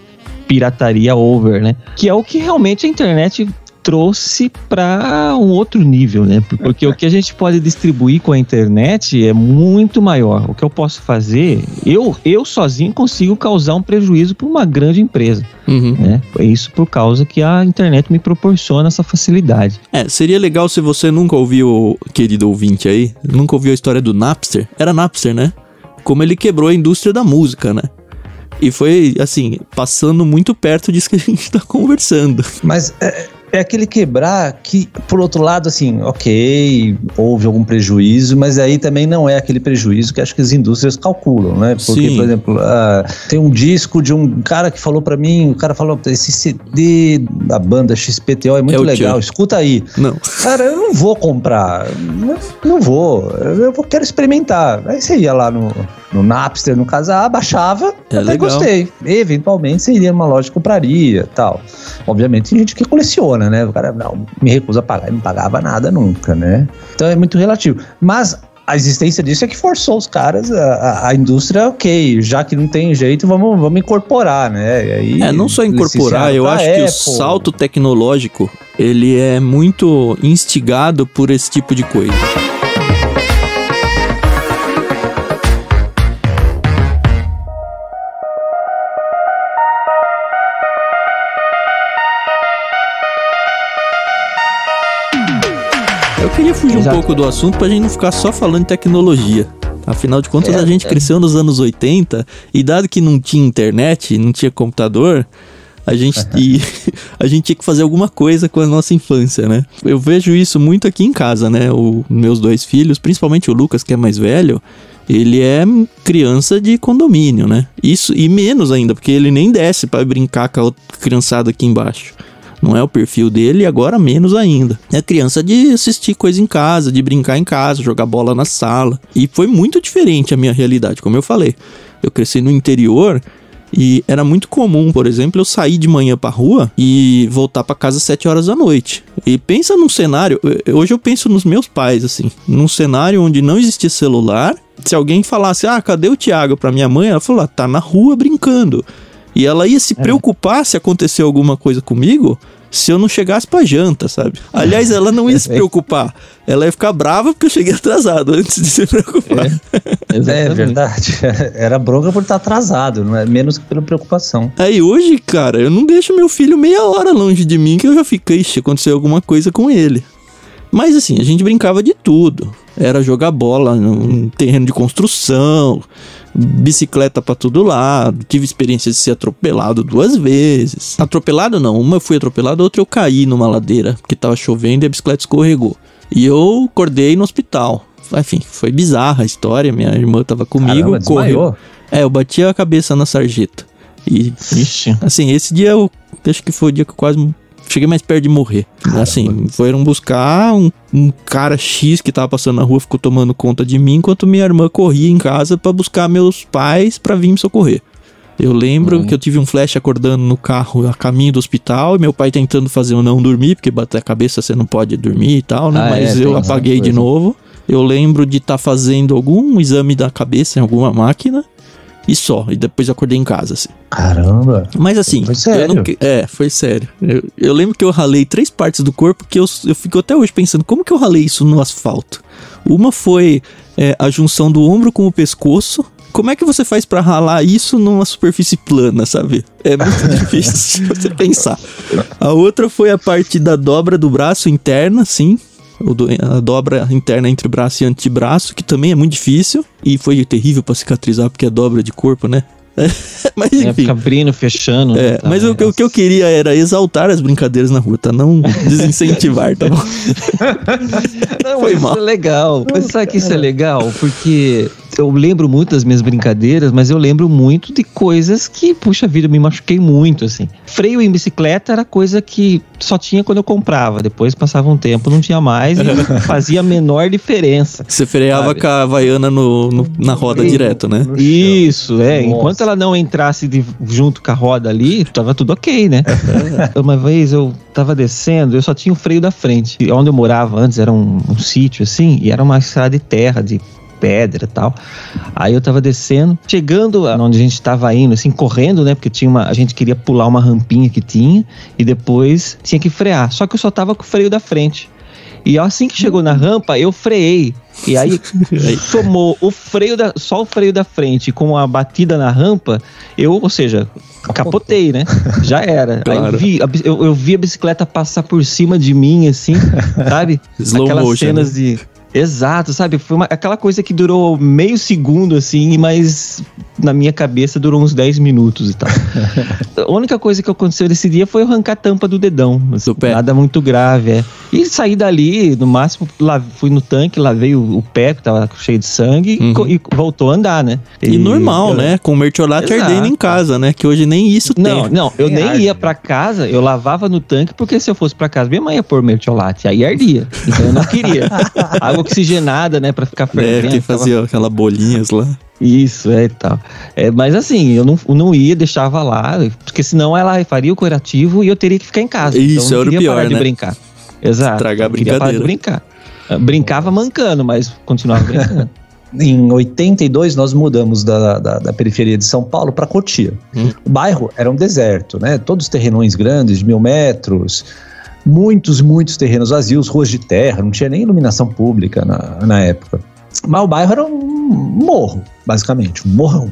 [0.52, 1.78] pirataria over, né?
[1.96, 3.48] Que é o que realmente a internet
[3.82, 6.44] trouxe para um outro nível, né?
[6.62, 10.50] Porque o que a gente pode distribuir com a internet é muito maior.
[10.50, 15.00] O que eu posso fazer, eu, eu sozinho consigo causar um prejuízo para uma grande
[15.00, 15.46] empresa.
[15.66, 15.96] Uhum.
[15.98, 16.22] Né?
[16.38, 19.80] É isso por causa que a internet me proporciona essa facilidade.
[19.94, 24.14] É, seria legal se você nunca ouviu, querido ouvinte aí, nunca ouviu a história do
[24.14, 24.68] Napster.
[24.78, 25.54] Era Napster, né?
[26.04, 27.84] Como ele quebrou a indústria da música, né?
[28.62, 32.46] E foi, assim, passando muito perto disso que a gente tá conversando.
[32.64, 38.58] Mas é, é aquele quebrar que, por outro lado, assim, ok, houve algum prejuízo, mas
[38.58, 41.76] aí também não é aquele prejuízo que acho que as indústrias calculam, né?
[41.76, 42.16] Porque, Sim.
[42.16, 45.74] por exemplo, uh, tem um disco de um cara que falou para mim, o cara
[45.74, 49.20] falou, esse CD da banda XPTO é muito é legal, tio.
[49.20, 49.84] escuta aí.
[49.98, 50.16] Não.
[50.44, 54.82] Cara, eu não vou comprar, não, não vou, eu quero experimentar.
[54.88, 55.72] Aí você ia lá no,
[56.12, 58.50] no Napster, no caso, ah, baixava, é até legal.
[58.50, 58.92] gostei.
[59.06, 61.62] Eventualmente você iria numa loja e compraria tal.
[62.06, 63.66] Obviamente tem gente que coleciona né?
[63.66, 66.68] O cara não, me recusa a pagar e não pagava nada nunca, né?
[66.96, 67.80] Então é muito relativo.
[68.00, 72.56] Mas a existência disso é que forçou os caras, a, a, indústria, ok, já que
[72.56, 74.80] não tem jeito, vamos, vamos incorporar, né?
[74.80, 76.76] Aí, é, não só incorporar, eu acho Apple.
[76.76, 82.51] que o salto tecnológico, ele é muito instigado por esse tipo de coisa.
[97.02, 99.48] Pouco do assunto pra gente não ficar só falando de tecnologia.
[99.88, 100.90] Afinal de contas, é, a gente é.
[100.90, 105.26] cresceu nos anos 80 e dado que não tinha internet, não tinha computador,
[105.86, 106.62] a gente, e,
[107.20, 109.66] a gente tinha que fazer alguma coisa com a nossa infância, né?
[109.84, 111.72] Eu vejo isso muito aqui em casa, né?
[111.72, 114.62] Os meus dois filhos, principalmente o Lucas, que é mais velho,
[115.10, 115.64] ele é
[116.04, 117.68] criança de condomínio, né?
[117.82, 122.14] Isso e menos ainda, porque ele nem desce para brincar com a criançada aqui embaixo.
[122.62, 124.80] Não é o perfil dele e agora menos ainda.
[124.92, 129.00] É criança de assistir coisa em casa, de brincar em casa, jogar bola na sala.
[129.16, 131.56] E foi muito diferente a minha realidade, como eu falei.
[132.04, 133.22] Eu cresci no interior
[133.76, 137.76] e era muito comum, por exemplo, eu sair de manhã pra rua e voltar para
[137.76, 139.04] casa às 7 horas da noite.
[139.26, 140.40] E pensa num cenário,
[140.74, 144.56] hoje eu penso nos meus pais, assim, num cenário onde não existia celular.
[144.84, 147.10] Se alguém falasse, ah, cadê o Thiago pra minha mãe?
[147.10, 148.84] Ela falou, ah, tá na rua brincando.
[149.36, 150.02] E ela ia se é.
[150.02, 152.38] preocupar se acontecer alguma coisa comigo
[152.72, 154.40] se eu não chegasse pra janta, sabe?
[154.54, 156.16] Aliás, ela não ia se preocupar.
[156.48, 159.46] Ela ia ficar brava porque eu cheguei atrasado antes de se preocupar.
[159.46, 161.20] É, é verdade.
[161.54, 164.52] Era bronca por estar atrasado, não é menos que pela preocupação.
[164.58, 167.94] Aí hoje, cara, eu não deixo meu filho meia hora longe de mim que eu
[167.94, 170.04] já fiquei, se aconteceu alguma coisa com ele.
[170.72, 172.56] Mas assim, a gente brincava de tudo.
[172.78, 175.84] Era jogar bola num terreno de construção,
[176.34, 178.26] bicicleta para todo lado.
[178.28, 181.00] Tive experiência de ser atropelado duas vezes.
[181.00, 184.88] Atropelado não, uma eu fui atropelado, outra eu caí numa ladeira, porque tava chovendo e
[184.88, 185.76] a bicicleta escorregou.
[186.14, 187.86] E eu acordei no hospital.
[188.18, 189.72] Enfim, foi bizarra a história.
[189.72, 191.56] Minha irmã tava comigo, Caramba, correu.
[191.90, 193.66] É, eu bati a cabeça na sarjeta.
[194.06, 194.98] E, Ixi.
[195.02, 195.90] assim, esse dia eu
[196.26, 197.34] acho que foi o dia que eu quase
[197.72, 198.66] cheguei mais perto de morrer.
[198.96, 203.66] Assim, foram buscar um, um cara X que tava passando na rua, ficou tomando conta
[203.66, 207.38] de mim, enquanto minha irmã corria em casa pra buscar meus pais pra vir me
[207.38, 207.82] socorrer.
[208.40, 209.06] Eu lembro Uhum.
[209.06, 212.32] que eu tive um flash acordando no carro a caminho do hospital e meu pai
[212.32, 215.72] tentando fazer eu não dormir, porque bater a cabeça você não pode dormir e tal,
[215.72, 215.80] né?
[215.80, 217.36] Ah, Mas é, eu apaguei de novo.
[217.70, 221.46] Eu lembro de estar fazendo algum exame da cabeça em alguma máquina
[222.08, 222.46] e só.
[222.50, 223.70] E depois eu acordei em casa, assim.
[223.90, 224.68] Caramba.
[224.78, 225.76] Mas assim, Foi sério?
[225.76, 226.88] não é, foi sério.
[227.02, 230.16] Eu, eu lembro que eu ralei três partes do corpo que eu, eu fico até
[230.16, 232.24] hoje pensando, como que eu ralei isso no asfalto?
[232.66, 233.42] Uma foi
[233.78, 235.86] é, a junção do ombro com o pescoço.
[236.12, 239.46] Como é que você faz pra ralar isso numa superfície plana, sabe?
[239.64, 241.58] É muito difícil você pensar.
[242.20, 245.40] A outra foi a parte da dobra do braço interna, sim.
[246.22, 249.66] A dobra interna entre braço e antebraço, que também é muito difícil.
[249.84, 252.44] E foi terrível pra cicatrizar, porque é dobra de corpo, né?
[253.36, 253.74] Mas É, enfim.
[253.74, 254.98] fica abrindo, fechando.
[254.98, 255.50] É, tá, mas né?
[255.50, 258.14] o, que- o que eu queria era exaltar as brincadeiras na rua, tá?
[258.14, 259.76] Não desincentivar, tá bom?
[261.44, 261.92] Não, Foi mas mal.
[261.92, 262.66] isso é legal.
[262.72, 263.92] Mas sabe que isso é legal?
[264.00, 269.08] Porque eu lembro muito das minhas brincadeiras, mas eu lembro muito de coisas que, puxa
[269.08, 270.48] vida, eu me machuquei muito, assim.
[270.66, 274.02] Freio em bicicleta era coisa que só tinha quando eu comprava.
[274.02, 275.84] Depois passava um tempo, não tinha mais e
[276.26, 277.86] fazia a menor diferença.
[277.88, 278.62] Você freava Sabe?
[278.62, 281.06] com a Havaiana no, no- na roda direto, né?
[281.18, 282.22] Isso, é.
[282.22, 282.28] Nossa.
[282.38, 286.04] Enquanto ela não entrasse de- junto com a roda ali, tava tudo ok, né?
[286.76, 289.78] Uma vez eu tava descendo, eu só tinha o freio da frente.
[289.80, 293.00] E onde eu morava antes era um, um sítio assim, e era uma estrada de
[293.00, 293.60] terra, de
[294.02, 294.74] pedra e tal.
[295.36, 298.96] Aí eu tava descendo, chegando onde a gente tava indo, assim, correndo, né?
[298.96, 301.46] Porque tinha uma, a gente queria pular uma rampinha que tinha
[301.78, 303.32] e depois tinha que frear.
[303.32, 304.90] Só que eu só tava com o freio da frente.
[305.46, 307.54] E assim que chegou na rampa, eu freiei.
[307.88, 308.20] E aí
[308.92, 312.80] tomou o freio da, só o freio da frente com a batida na rampa,
[313.18, 313.88] eu, ou seja,
[314.36, 315.04] capotei, né?
[315.42, 315.96] Já era.
[315.96, 316.36] Aí Claro.
[316.36, 319.56] eu, vi, eu, eu vi a bicicleta passar por cima de mim, assim,
[320.08, 320.40] sabe?
[320.60, 321.80] Slow Aquelas motion, cenas de.
[322.14, 322.98] Exato, sabe?
[322.98, 326.44] Foi uma- aquela coisa que durou meio segundo, assim, mas
[326.84, 328.90] na minha cabeça durou uns 10 minutos e tal.
[329.88, 332.62] a única coisa que aconteceu nesse dia foi eu arrancar a tampa do dedão.
[332.74, 333.14] assim, Do pé.
[333.14, 334.26] Nada muito grave, é.
[334.52, 338.50] E saí dali, no máximo, lá, fui no tanque, lavei o, o pé, que tava
[338.60, 339.54] cheio de sangue, e Uhum.
[339.54, 340.80] co- e, voltou a andar, né?
[341.02, 341.98] E normal, eu- né?
[341.98, 343.72] Com o mertiolate ardendo em casa, né?
[343.74, 344.92] Que hoje nem isso Não, tem.
[344.92, 345.80] não, eu Tem nem arde, ia né?
[345.80, 348.84] pra casa, eu lavava no tanque, porque se eu fosse pra casa, minha mãe ia
[348.84, 350.28] pôr mertiolate, aí ardia.
[350.48, 351.30] Então eu não queria.
[351.80, 353.74] Água oxigenada, né, pra ficar É, fervendo.
[353.74, 355.28] que tava- fazia aquela bolinhas lá.
[355.62, 356.60] Isso, é e tal.
[356.96, 360.76] É, mas assim, eu não, eu não ia, deixava lá, porque senão ela faria o
[360.76, 362.38] curativo e eu teria que ficar em casa.
[362.38, 363.40] Isso, então eu era o não pior, parar de né?
[363.40, 363.78] brincar.
[364.22, 364.56] Exato.
[364.56, 365.84] Estragar a eu queria parar de brincadeira.
[366.28, 366.36] brincar.
[366.36, 368.70] Eu brincava mancando, mas continuava brincando.
[369.20, 373.34] Em 82, nós mudamos da, da, da periferia de São Paulo para Cotia.
[373.54, 373.70] Hum.
[373.86, 375.38] O bairro era um deserto, né?
[375.38, 377.66] Todos terrenões grandes, de mil metros,
[378.26, 383.02] muitos, muitos terrenos vazios, ruas de terra, não tinha nem iluminação pública na, na época.
[383.48, 386.52] Mas o bairro era um morro, basicamente, um morrão.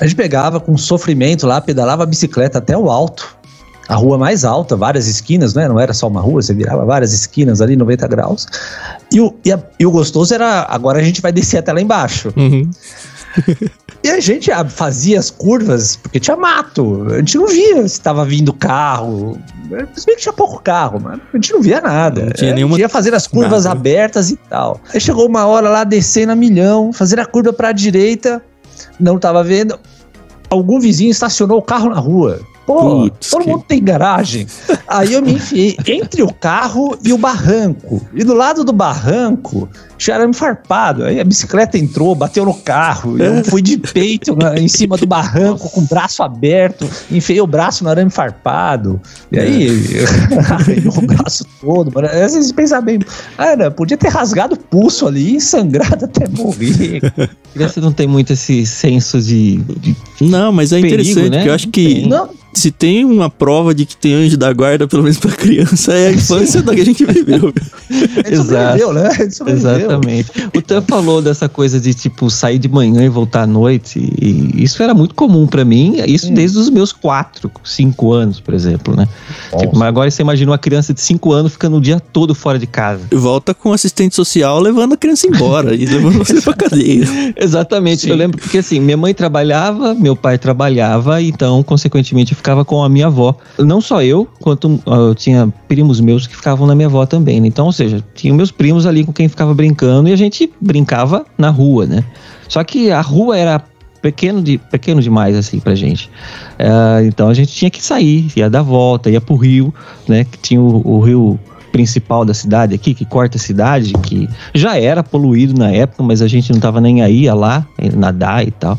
[0.00, 3.36] A gente pegava com sofrimento lá, pedalava a bicicleta até o alto,
[3.88, 5.68] a rua mais alta, várias esquinas, né?
[5.68, 8.46] Não era só uma rua, você virava várias esquinas ali, 90 graus.
[9.12, 11.80] E o, e, a- e o gostoso era, agora a gente vai descer até lá
[11.80, 12.32] embaixo.
[12.36, 12.70] Uhum.
[14.04, 17.06] E a gente ah, fazia as curvas, porque tinha mato.
[17.10, 19.38] A gente não via se estava vindo carro.
[19.94, 22.26] Se bem que tinha pouco carro, mas a gente não via nada.
[22.26, 23.78] Não tinha É, nenhuma- ia fazendo as curvas nada.
[23.78, 24.78] abertas e tal.
[24.92, 28.42] Aí chegou uma hora lá, descendo a milhão, fazendo a curva pra direita,
[29.00, 29.78] não tava vendo.
[30.50, 32.40] Algum vizinho estacionou o carro na rua.
[32.66, 34.46] Pô, Putz, todo que- mundo tem garagem.
[34.88, 38.00] Aí eu me enfiei entre o carro e o barranco.
[38.14, 41.04] E do lado do barranco tinha arame farpado.
[41.04, 43.20] Aí a bicicleta entrou, bateu no carro.
[43.22, 43.40] É.
[43.40, 46.88] Eu fui de peito em cima do barranco, com o braço aberto.
[47.10, 49.00] Enfiei o braço no arame farpado.
[49.30, 49.68] E aí
[50.50, 51.92] arranhou o braço todo.
[51.94, 52.08] Mano.
[52.08, 52.98] Às vezes pensar bem,
[53.36, 57.00] cara, podia ter rasgado o pulso ali e sangrado até morrer.
[57.54, 61.38] Criança não tem muito esse senso de, de Não, mas é Perigo, interessante, né?
[61.38, 62.08] porque eu acho que Tem.
[62.08, 65.92] Não, se tem uma prova de que tem anjo da guarda, pelo menos pra criança,
[65.92, 67.52] é a infância da que a gente viveu.
[68.30, 68.92] Exato.
[68.92, 69.10] Né?
[69.48, 70.30] Exatamente.
[70.54, 73.98] O Tan falou dessa coisa de, tipo, sair de manhã e voltar à noite.
[73.98, 76.34] E isso era muito comum para mim, isso hum.
[76.34, 79.08] desde os meus quatro, cinco anos, por exemplo, né?
[79.58, 82.58] Tipo, mas agora você imagina uma criança de cinco anos ficando o dia todo fora
[82.58, 83.02] de casa.
[83.10, 87.04] Volta com o assistente social levando a criança embora e levando você pra cadeia.
[87.44, 88.02] Exatamente.
[88.02, 88.10] Sim.
[88.10, 92.82] Eu lembro porque assim, minha mãe trabalhava, meu pai trabalhava, então, consequentemente, eu ficava com
[92.82, 93.36] a minha avó.
[93.58, 97.40] Não só eu, quanto eu tinha primos meus que ficavam na minha avó também.
[97.40, 97.48] Né?
[97.48, 101.24] Então, ou seja, tinha meus primos ali com quem ficava brincando e a gente brincava
[101.36, 102.04] na rua, né?
[102.48, 103.62] Só que a rua era
[104.00, 106.10] pequeno, de, pequeno demais, assim, pra gente.
[106.58, 109.72] Uh, então a gente tinha que sair, ia dar volta, ia pro rio,
[110.06, 110.24] né?
[110.24, 111.38] Que tinha o, o rio
[111.74, 116.22] principal da cidade aqui, que corta a cidade, que já era poluído na época, mas
[116.22, 118.78] a gente não tava nem aí, ia lá, nadar e tal.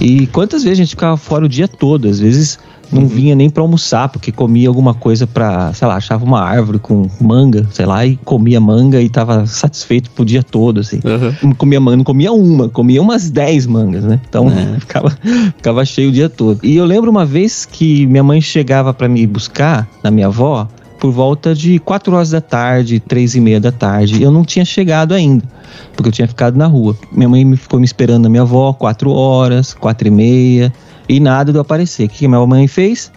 [0.00, 2.08] E quantas vezes a gente ficava fora o dia todo?
[2.08, 2.58] Às vezes
[2.90, 3.08] não uhum.
[3.08, 7.06] vinha nem para almoçar, porque comia alguma coisa para, sei lá, achava uma árvore com
[7.20, 11.00] manga, sei lá, e comia manga e tava satisfeito pro dia todo, assim.
[11.04, 11.48] Uhum.
[11.48, 14.18] Não comia manga, não comia uma, comia umas 10 mangas, né?
[14.26, 14.80] Então é.
[14.80, 15.10] ficava,
[15.56, 16.60] ficava cheio o dia todo.
[16.62, 20.66] E eu lembro uma vez que minha mãe chegava para me buscar na minha avó,
[21.02, 24.22] por volta de 4 horas da tarde, 3 e meia da tarde.
[24.22, 25.44] Eu não tinha chegado ainda,
[25.96, 26.96] porque eu tinha ficado na rua.
[27.10, 30.72] Minha mãe me ficou me esperando na minha avó 4 horas, 4 e meia,
[31.08, 32.06] e nada de eu aparecer.
[32.06, 33.10] O que minha mãe fez?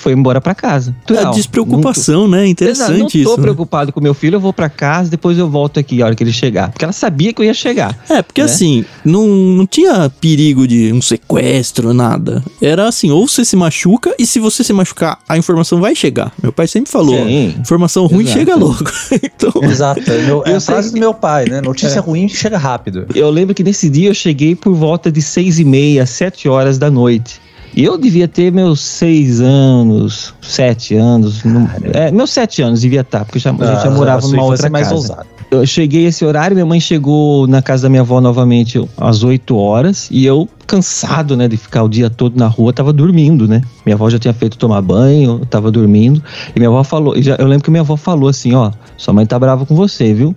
[0.00, 0.94] Foi embora para casa.
[1.10, 2.46] É a despreocupação, não, né?
[2.46, 3.42] Interessante não tô né?
[3.42, 6.24] preocupado com meu filho, eu vou para casa, depois eu volto aqui a hora que
[6.24, 6.70] ele chegar.
[6.70, 7.96] Porque ela sabia que eu ia chegar.
[8.08, 8.46] É, porque né?
[8.46, 12.42] assim, não, não tinha perigo de um sequestro, nada.
[12.60, 16.32] Era assim, ou você se machuca, e se você se machucar, a informação vai chegar.
[16.42, 17.54] Meu pai sempre falou, Sim.
[17.60, 18.38] informação ruim Exato.
[18.38, 18.90] chega logo.
[19.22, 19.52] então...
[19.62, 21.60] Exato, é, meu, é a frase do meu pai, né?
[21.60, 22.02] Notícia é.
[22.02, 23.06] ruim chega rápido.
[23.14, 26.78] Eu lembro que nesse dia eu cheguei por volta de seis e meia, sete horas
[26.78, 27.40] da noite.
[27.74, 31.44] E eu devia ter meus seis anos, sete anos.
[31.44, 34.44] No, é, meus sete anos devia estar, porque já, ah, a gente já morava numa
[34.44, 34.94] outra mais casa.
[34.96, 35.26] Ousado.
[35.50, 39.56] Eu cheguei esse horário, minha mãe chegou na casa da minha avó novamente às 8
[39.56, 43.60] horas e eu cansado, né, de ficar o dia todo na rua, tava dormindo, né?
[43.84, 46.22] Minha avó já tinha feito tomar banho, tava dormindo.
[46.54, 49.26] E minha avó falou, já, eu lembro que minha avó falou assim, ó, sua mãe
[49.26, 50.32] tá brava com você, viu?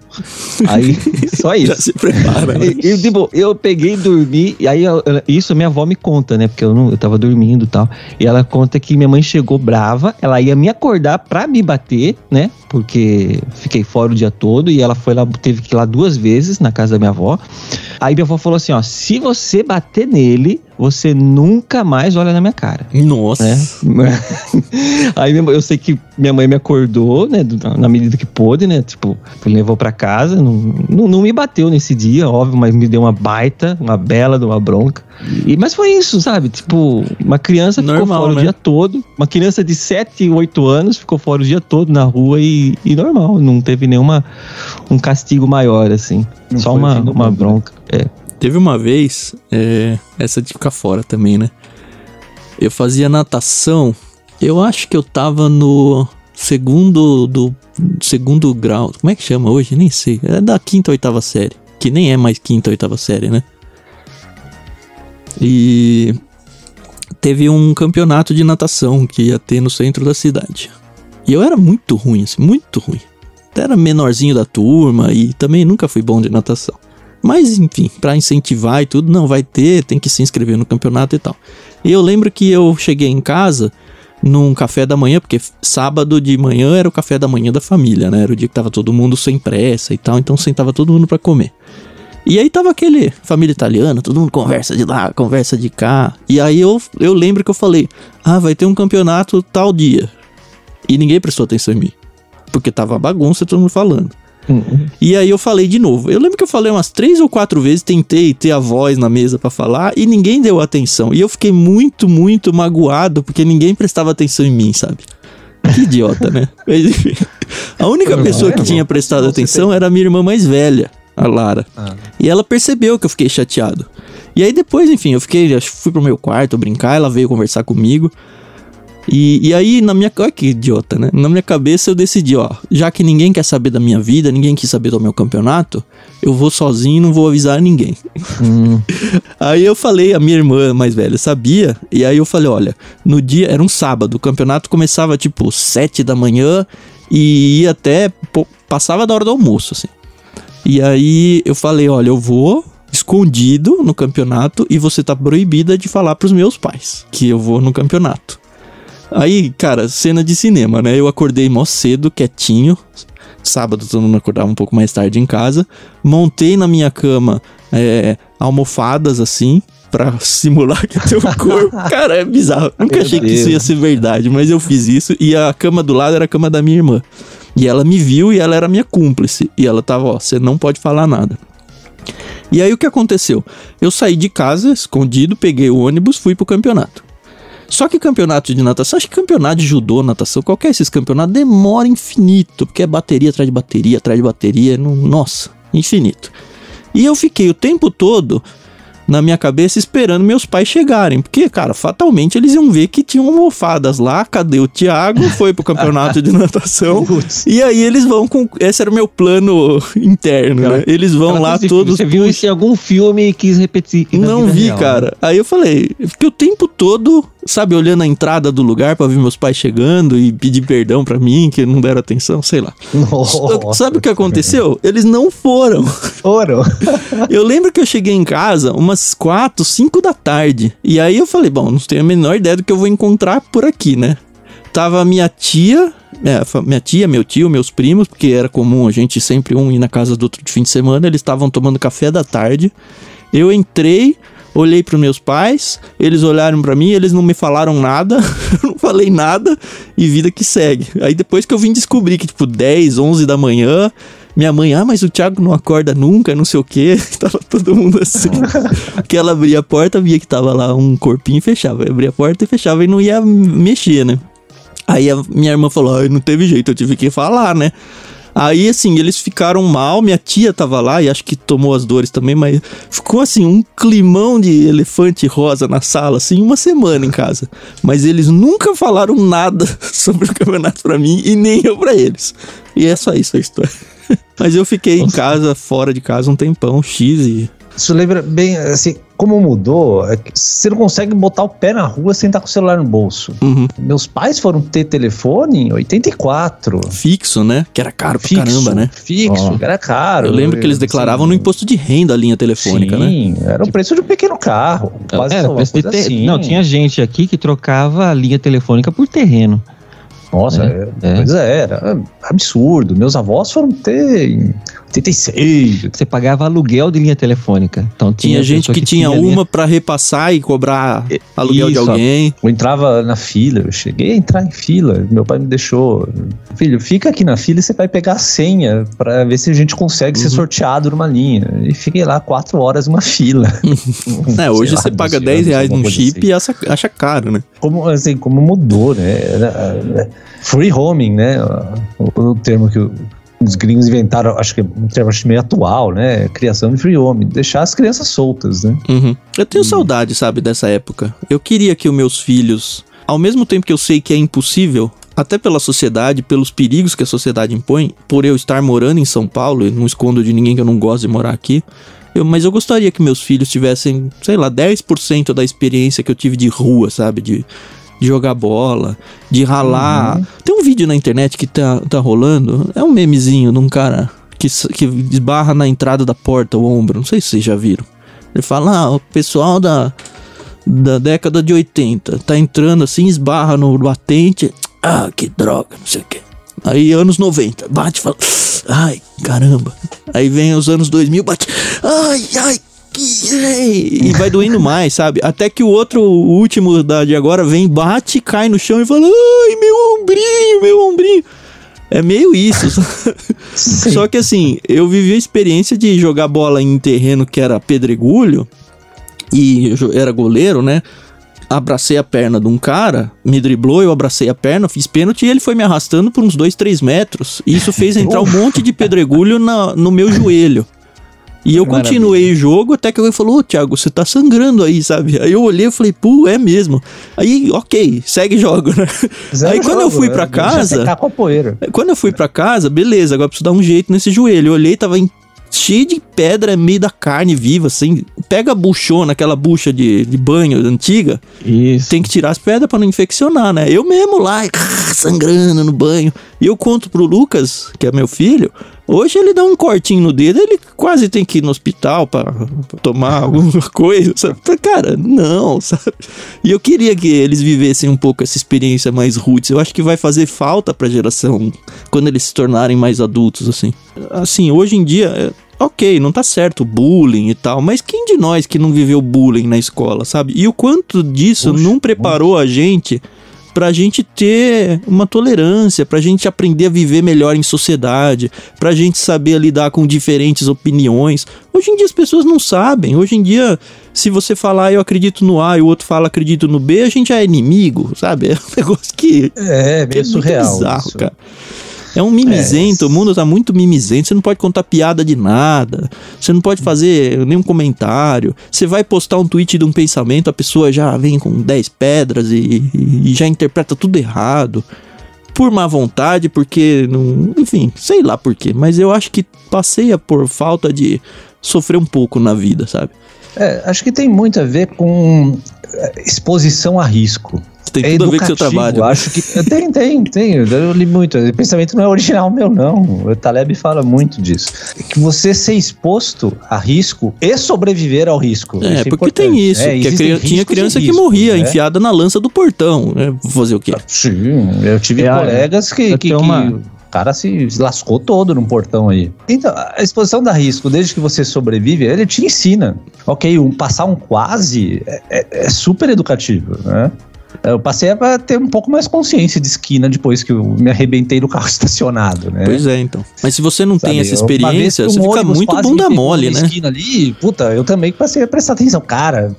[0.67, 0.97] Aí,
[1.39, 1.67] só isso.
[1.67, 2.57] já se prepara.
[2.57, 2.65] Né?
[2.81, 6.35] E, e, tipo, eu peguei e dormi, e aí eu, isso minha avó me conta,
[6.35, 6.47] né?
[6.47, 7.87] Porque eu não, eu tava dormindo e tal.
[8.19, 12.15] E ela conta que minha mãe chegou brava, ela ia me acordar pra me bater,
[12.31, 12.49] né?
[12.73, 16.17] Porque fiquei fora o dia todo e ela foi lá, teve que ir lá duas
[16.17, 17.37] vezes na casa da minha avó.
[17.99, 22.41] Aí minha avó falou assim, ó, se você bater nele você nunca mais olha na
[22.41, 22.85] minha cara.
[22.93, 23.43] Nossa.
[23.83, 24.19] Né?
[25.15, 27.45] Aí eu sei que minha mãe me acordou, né,
[27.77, 30.53] na medida que pôde, né, tipo, me levou para casa, não,
[30.89, 34.45] não, não, me bateu nesse dia, óbvio, mas me deu uma baita, uma bela de
[34.45, 35.03] uma bronca.
[35.45, 36.49] E, mas foi isso, sabe?
[36.49, 38.39] Tipo, uma criança Normal, ficou fora né?
[38.39, 42.03] o dia todo, uma criança de 7, 8 anos ficou fora o dia todo na
[42.03, 44.23] rua e, e normal, não teve nenhuma
[44.89, 46.25] um castigo maior, assim.
[46.51, 47.35] Não só uma, uma né?
[47.35, 47.71] bronca.
[47.91, 48.05] É.
[48.43, 51.49] Teve uma vez, é, essa de ficar fora também, né?
[52.59, 53.95] Eu fazia natação,
[54.41, 57.55] eu acho que eu tava no segundo do
[58.01, 58.91] segundo grau.
[58.99, 59.77] Como é que chama hoje?
[59.77, 60.19] Nem sei.
[60.21, 61.55] É da quinta ou oitava série.
[61.79, 63.41] Que nem é mais quinta ou oitava série, né?
[65.39, 66.13] E
[67.21, 70.69] teve um campeonato de natação que ia ter no centro da cidade.
[71.25, 72.99] E eu era muito ruim, assim, muito ruim.
[73.55, 76.75] Era menorzinho da turma e também nunca fui bom de natação.
[77.23, 81.15] Mas enfim, para incentivar e tudo, não vai ter, tem que se inscrever no campeonato
[81.15, 81.33] e tal.
[81.81, 83.71] E eu lembro que eu cheguei em casa
[84.21, 88.11] num café da manhã, porque sábado de manhã era o café da manhã da família,
[88.11, 88.23] né?
[88.23, 91.07] Era o dia que tava todo mundo sem pressa e tal, então sentava todo mundo
[91.07, 91.53] para comer.
[92.25, 96.13] E aí tava aquele família italiana, todo mundo conversa de lá, conversa de cá.
[96.27, 97.87] E aí eu, eu lembro que eu falei:
[98.23, 100.09] "Ah, vai ter um campeonato tal dia".
[100.89, 101.91] E ninguém prestou atenção em mim,
[102.51, 104.22] porque tava bagunça todo mundo falando.
[104.47, 104.87] Uhum.
[104.99, 106.11] E aí eu falei de novo.
[106.11, 109.09] Eu lembro que eu falei umas três ou quatro vezes, tentei ter a voz na
[109.09, 111.13] mesa para falar e ninguém deu atenção.
[111.13, 114.99] E eu fiquei muito, muito magoado porque ninguém prestava atenção em mim, sabe?
[115.73, 116.49] Que idiota, né?
[116.67, 117.13] Mas enfim.
[117.79, 121.65] A única pessoa que tinha prestado atenção era a minha irmã mais velha, a Lara.
[121.75, 121.95] Ah.
[122.19, 123.85] E ela percebeu que eu fiquei chateado.
[124.35, 128.11] E aí depois, enfim, eu fiquei, fui pro meu quarto brincar, ela veio conversar comigo.
[129.07, 130.11] E, e aí, na minha.
[130.17, 131.09] Olha que idiota, né?
[131.11, 132.49] Na minha cabeça eu decidi, ó.
[132.71, 135.83] Já que ninguém quer saber da minha vida, ninguém quis saber do meu campeonato,
[136.21, 137.97] eu vou sozinho e não vou avisar ninguém.
[138.41, 138.79] Hum.
[139.39, 143.21] aí eu falei, a minha irmã mais velha sabia, e aí eu falei, olha, no
[143.21, 143.47] dia.
[143.47, 146.65] Era um sábado, o campeonato começava tipo sete da manhã
[147.11, 148.09] e ia até.
[148.31, 149.87] Pô, passava da hora do almoço, assim.
[150.65, 155.89] E aí eu falei, olha, eu vou escondido no campeonato e você tá proibida de
[155.89, 158.39] falar pros meus pais que eu vou no campeonato.
[159.15, 160.99] Aí, cara, cena de cinema, né?
[160.99, 162.77] Eu acordei mó cedo, quietinho.
[163.43, 165.67] Sábado todo mundo acordava um pouco mais tarde em casa.
[166.03, 171.75] Montei na minha cama é, almofadas assim, pra simular que tem um corpo.
[171.89, 172.71] Cara, é bizarro.
[172.79, 173.39] Nunca Meu achei que Deus.
[173.39, 175.15] isso ia ser verdade, mas eu fiz isso.
[175.19, 177.01] E a cama do lado era a cama da minha irmã.
[177.55, 179.51] E ela me viu e ela era minha cúmplice.
[179.57, 181.37] E ela tava, ó, você não pode falar nada.
[182.51, 183.43] E aí o que aconteceu?
[183.81, 187.03] Eu saí de casa, escondido, peguei o ônibus, fui pro campeonato.
[187.67, 191.87] Só que campeonato de natação, acho que campeonato de judô, natação, qualquer desses campeonatos, demora
[191.87, 196.31] infinito, porque é bateria atrás de bateria, atrás de bateria, não, nossa, infinito.
[196.93, 198.43] E eu fiquei o tempo todo
[199.07, 203.27] na minha cabeça esperando meus pais chegarem, porque, cara, fatalmente eles iam ver que tinham
[203.27, 205.21] almofadas lá, cadê o Thiago?
[205.31, 207.05] Foi pro campeonato de natação.
[207.45, 208.47] E aí eles vão com.
[208.59, 210.83] Esse era o meu plano interno, né?
[210.87, 211.97] Eles vão lá todos.
[211.97, 214.07] Você viu isso em algum filme e quis repetir.
[214.13, 214.83] Não vi, real, né?
[214.83, 215.17] cara.
[215.21, 219.17] Aí eu falei, fiquei o tempo todo, sabe, olhando a entrada do lugar pra ver
[219.17, 222.73] meus pais chegando e pedir perdão pra mim, que não deram atenção, sei lá.
[222.93, 223.73] Nossa.
[223.73, 224.79] Sabe o que aconteceu?
[224.83, 225.83] Eles não foram.
[225.85, 226.63] Foram.
[227.29, 230.73] Eu lembro que eu cheguei em casa umas 4, 5 da tarde.
[230.83, 233.41] E aí eu falei, bom, não tenho a menor ideia do que eu vou encontrar
[233.41, 234.17] por aqui, né?
[234.71, 239.21] Tava minha tia, é, minha tia, meu tio, meus primos, porque era comum a gente
[239.21, 242.09] sempre um ir na casa do outro de fim de semana, eles estavam tomando café
[242.09, 242.71] da tarde.
[243.31, 244.15] Eu entrei,
[244.53, 248.17] olhei para meus pais, eles olharam para mim, eles não me falaram nada,
[248.61, 249.57] eu não falei nada
[249.97, 250.87] e vida que segue.
[251.01, 253.91] Aí depois que eu vim descobrir que tipo 10, 11 da manhã,
[254.35, 256.97] minha mãe, ah, mas o Thiago não acorda nunca, não sei o quê.
[257.19, 258.29] Tava todo mundo assim.
[258.95, 261.83] Porque ela abria a porta, via que tava lá um corpinho e fechava.
[261.83, 264.17] Abria a porta e fechava e não ia mexer, né?
[264.87, 267.71] Aí a minha irmã falou, ah, não teve jeito, eu tive que falar, né?
[268.35, 272.09] Aí, assim, eles ficaram mal, minha tia tava lá e acho que tomou as dores
[272.09, 277.11] também, mas ficou assim, um climão de elefante rosa na sala, assim, uma semana em
[277.11, 277.47] casa.
[277.81, 282.33] Mas eles nunca falaram nada sobre o campeonato pra mim e nem eu pra eles.
[282.75, 283.71] E é só isso a história.
[284.39, 287.49] Mas eu fiquei em casa, fora de casa, um tempão, X e.
[287.75, 291.85] Isso lembra bem, assim, como mudou, é que você não consegue botar o pé na
[291.85, 293.33] rua sem estar com o celular no bolso.
[293.41, 293.67] Uhum.
[293.79, 296.81] Meus pais foram ter telefone em 84.
[296.91, 297.65] Fixo, né?
[297.73, 298.89] Que era caro pra Fixo, caramba, né?
[298.93, 299.57] Fixo, Ó.
[299.61, 300.27] era caro.
[300.27, 303.07] Eu lembro que eles declaravam no imposto de renda a linha telefônica, né?
[303.07, 304.91] Sim, era o preço de um pequeno carro.
[305.09, 306.25] Quase Era, preço de ter- assim.
[306.25, 309.61] Não, tinha gente aqui que trocava a linha telefônica por terreno.
[310.33, 311.15] Nossa, É, é, é.
[311.15, 312.95] pois é, era absurdo.
[312.95, 314.53] Meus avós foram ter
[314.97, 315.89] em 86.
[315.91, 317.87] Você pagava aluguel de linha telefônica.
[317.95, 321.73] Então tinha, Tinha gente pessoa que, tinha linha- uma pra repassar e cobrar aluguel de
[321.73, 321.91] Isso, ó.
[321.91, 322.33] alguém.
[322.43, 325.05] Eu entrava na fila, eu cheguei a entrar em fila.
[325.09, 326.07] Meu pai me deixou.
[326.55, 329.53] Filho, fica aqui na fila e você vai pegar a senha pra ver se a
[329.53, 330.23] gente consegue Uhum.
[330.23, 331.47] ser sorteado numa linha.
[331.63, 333.47] E fiquei lá quatro horas numa fila.
[334.37, 336.27] É, hoje lá, você paga 12 10 anos, reais num chip assim.
[336.27, 337.43] e acha, acha caro, né?
[337.59, 339.11] como assim, como mudou, né?
[339.11, 340.07] É,
[340.41, 341.37] free homing, né?
[341.97, 342.91] O, o termo que o-
[343.43, 346.27] os gringos inventaram, acho que é um termo meio atual, né?
[346.29, 348.77] Criação de free homing, deixar as crianças soltas, né?
[348.89, 349.15] Uhum.
[349.37, 351.13] Eu tenho saudade, sabe, dessa época.
[351.29, 354.91] Eu queria que os meus filhos, ao mesmo tempo que eu sei que é impossível,
[355.15, 359.27] até pela sociedade, pelos perigos que a sociedade impõe, por eu estar morando em São
[359.27, 361.63] Paulo, e não escondo de ninguém que eu não gosto de morar aqui,
[362.15, 366.15] eu, mas eu gostaria que meus filhos tivessem, sei lá, 10% da experiência que eu
[366.15, 367.21] tive de rua, sabe?
[367.21, 367.45] De,
[368.03, 368.97] de jogar bola,
[369.31, 370.21] de ralar.
[370.43, 374.11] Tem um vídeo na internet que tá, tá rolando, é um memezinho de um cara
[374.37, 377.85] que, que esbarra na entrada da porta o ombro, não sei se vocês já viram.
[378.35, 379.93] Ele fala, ah, o pessoal da,
[380.67, 386.01] da década de 80 tá entrando assim, esbarra no batente, ah, que droga, não sei
[386.01, 386.19] o quê.
[386.65, 388.17] Aí anos 90, bate e fala,
[388.67, 389.73] ai, caramba.
[390.13, 391.47] Aí vem os anos 2000, bate,
[391.81, 392.37] ai, que...
[392.37, 392.59] ai",
[392.99, 395.19] E vai doendo mais, sabe?
[395.23, 398.85] Até que o outro, o último da de agora, vem, bate, cai no chão e
[398.85, 401.23] fala, ai, meu ombrinho, meu ombrinho.
[401.91, 402.67] É meio isso.
[403.55, 408.47] Só que assim, eu vivi a experiência de jogar bola em terreno que era pedregulho
[409.31, 410.81] e era goleiro, né?
[411.49, 415.29] Abracei a perna de um cara, me driblou, eu abracei a perna, fiz pênalti e
[415.29, 417.43] ele foi me arrastando por uns 2, 3 metros.
[417.45, 420.65] E isso fez entrar um monte de pedregulho na- no meu joelho.
[421.45, 421.83] E eu Maravilha.
[421.93, 425.19] continuei o jogo até que alguém falou, ô Thiago, você tá sangrando aí, sabe?
[425.21, 426.81] Aí eu olhei e falei, pô, é mesmo.
[427.17, 428.87] Aí, ok, segue jogo, né?
[429.35, 430.13] Zero aí quando eu jogo, fui né?
[430.13, 431.57] pra Deixa casa, secar com a poeira.
[431.73, 434.47] quando eu fui pra casa, beleza, agora preciso dar um jeito nesse joelho.
[434.49, 435.09] Eu olhei, tava em-
[435.51, 438.03] cheio de pedra, meio da carne viva, assim.
[438.27, 441.89] Pega a buchona, aquela bucha de, de banho antiga, Isso.
[441.91, 443.67] tem que tirar as pedras pra não infeccionar, né?
[443.69, 444.41] Eu mesmo lá,
[444.95, 446.11] sangrando no banho.
[446.41, 448.51] E eu conto pro Lucas, que é meu filho,
[448.85, 452.33] Hoje ele dá um cortinho no dedo, ele quase tem que ir no hospital para
[452.81, 454.13] tomar alguma coisa.
[454.15, 454.39] Sabe?
[454.61, 455.93] Cara, não, sabe?
[456.43, 459.49] E eu queria que eles vivessem um pouco essa experiência mais roots.
[459.49, 461.51] Eu acho que vai fazer falta pra geração
[461.89, 463.73] quando eles se tornarem mais adultos, assim.
[464.09, 465.31] Assim, hoje em dia, é,
[465.63, 469.47] ok, não tá certo bullying e tal, mas quem de nós que não viveu bullying
[469.47, 470.33] na escola, sabe?
[470.35, 473.01] E o quanto disso não preparou a gente
[473.53, 478.97] pra gente ter uma tolerância, pra gente aprender a viver melhor em sociedade, pra gente
[478.97, 481.25] saber lidar com diferentes opiniões.
[481.53, 482.95] Hoje em dia as pessoas não sabem.
[482.95, 483.59] Hoje em dia,
[483.93, 486.89] se você falar eu acredito no A e o outro fala acredito no B, a
[486.89, 488.29] gente é inimigo, sabe?
[488.33, 490.53] É um negócio que É, meio é muito surreal.
[490.57, 490.97] bizarro, isso.
[490.97, 491.13] cara.
[491.95, 492.87] É um mimizento, É.
[492.87, 495.89] o mundo tá muito mimizento, você não pode contar piada de nada,
[496.19, 500.33] você não pode fazer nenhum comentário, você vai postar um tweet de um pensamento, a
[500.33, 504.63] pessoa já vem com 10 pedras e, e já interpreta tudo errado.
[505.35, 507.33] Por má vontade, porque não.
[507.37, 511.01] Enfim, sei lá por quê, mas eu acho que passeia por falta de
[511.41, 512.91] sofrer um pouco na vida, sabe?
[513.35, 515.37] É, acho que tem muito a ver com
[515.73, 517.41] é, exposição a risco.
[517.71, 518.81] Tem é tudo a ver com o seu trabalho.
[518.83, 518.91] né?
[518.91, 520.33] Acho que tem, tem, tem.
[520.33, 521.17] Eu li muito.
[521.17, 522.83] O pensamento não é original meu, não.
[523.07, 524.51] O Taleb fala muito disso.
[524.89, 528.63] Que você ser exposto a risco e sobreviver ao risco.
[528.63, 529.13] É, Isso porque importante.
[529.31, 531.39] tem isso, É, que cri- tinha criança que riscos, morria né?
[531.39, 532.93] enfiada na lança do portão.
[532.95, 533.11] né?
[533.31, 533.73] Fazer o quê?
[533.87, 536.61] Sim, eu tive É, colegas que, eu que, que uma- o
[536.93, 539.11] cara se lascou todo num portão aí.
[539.27, 542.77] Então, a exposição da risco, desde que você sobrevive, ele te ensina.
[543.07, 546.91] Ok, um, passar um quase é, é- é super educativo, né?
[547.43, 551.19] Eu passei para ter um pouco mais consciência de esquina depois que eu me arrebentei
[551.19, 552.43] no carro estacionado, né?
[552.45, 553.03] Pois é, então.
[553.23, 556.29] Mas se você não tem Sabe, essa uma vez experiência, você fica muito bunda mole,
[556.29, 556.41] né?
[556.41, 558.79] esquina ali, puta, eu também passei a prestar atenção.
[558.81, 559.35] Cara,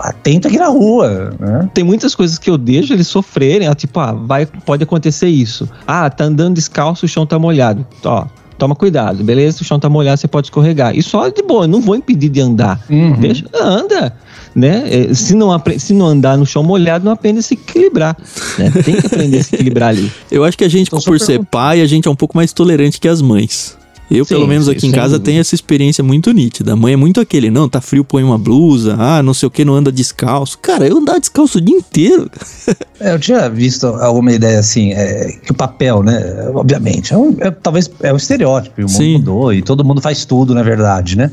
[0.00, 1.68] atento aqui na rua, né?
[1.72, 5.68] Tem muitas coisas que eu deixo eles sofrerem, ó, tipo, ah, vai, pode acontecer isso.
[5.86, 7.86] Ah, tá andando descalço, o chão tá molhado.
[8.04, 8.26] Ó,
[8.58, 9.62] toma cuidado, beleza?
[9.62, 10.94] O chão tá molhado, você pode escorregar.
[10.94, 12.80] E só de boa, eu não vou impedir de andar.
[12.90, 13.14] Uhum.
[13.14, 14.14] Deixa, anda.
[14.54, 14.82] Né?
[15.10, 18.16] É, Se, não se não andar no chão molhado, não aprende a se equilibrar.
[18.58, 18.70] né?
[18.84, 20.12] Tem que aprender a se equilibrar ali.
[20.30, 22.52] Eu acho que a gente, Então, por ser pai, a gente é um pouco mais
[22.52, 23.78] tolerante que as mães.
[24.10, 26.72] Eu, Sim, pelo menos sim, aqui em sem casa, tenho essa experiência muito nítida.
[26.72, 29.50] A mãe é muito aquele, não, tá frio, põe uma blusa, ah, não sei o
[29.50, 30.58] que, não anda descalço.
[30.58, 32.28] Cara, eu andar descalço o dia inteiro.
[33.02, 36.50] É, eu tinha visto alguma ideia assim, é, que o papel, né?
[36.52, 39.12] Obviamente, é um- é- talvez é um estereótipo, e o mundo Sim.
[39.14, 41.30] mudou e todo mundo faz tudo, na verdade, né?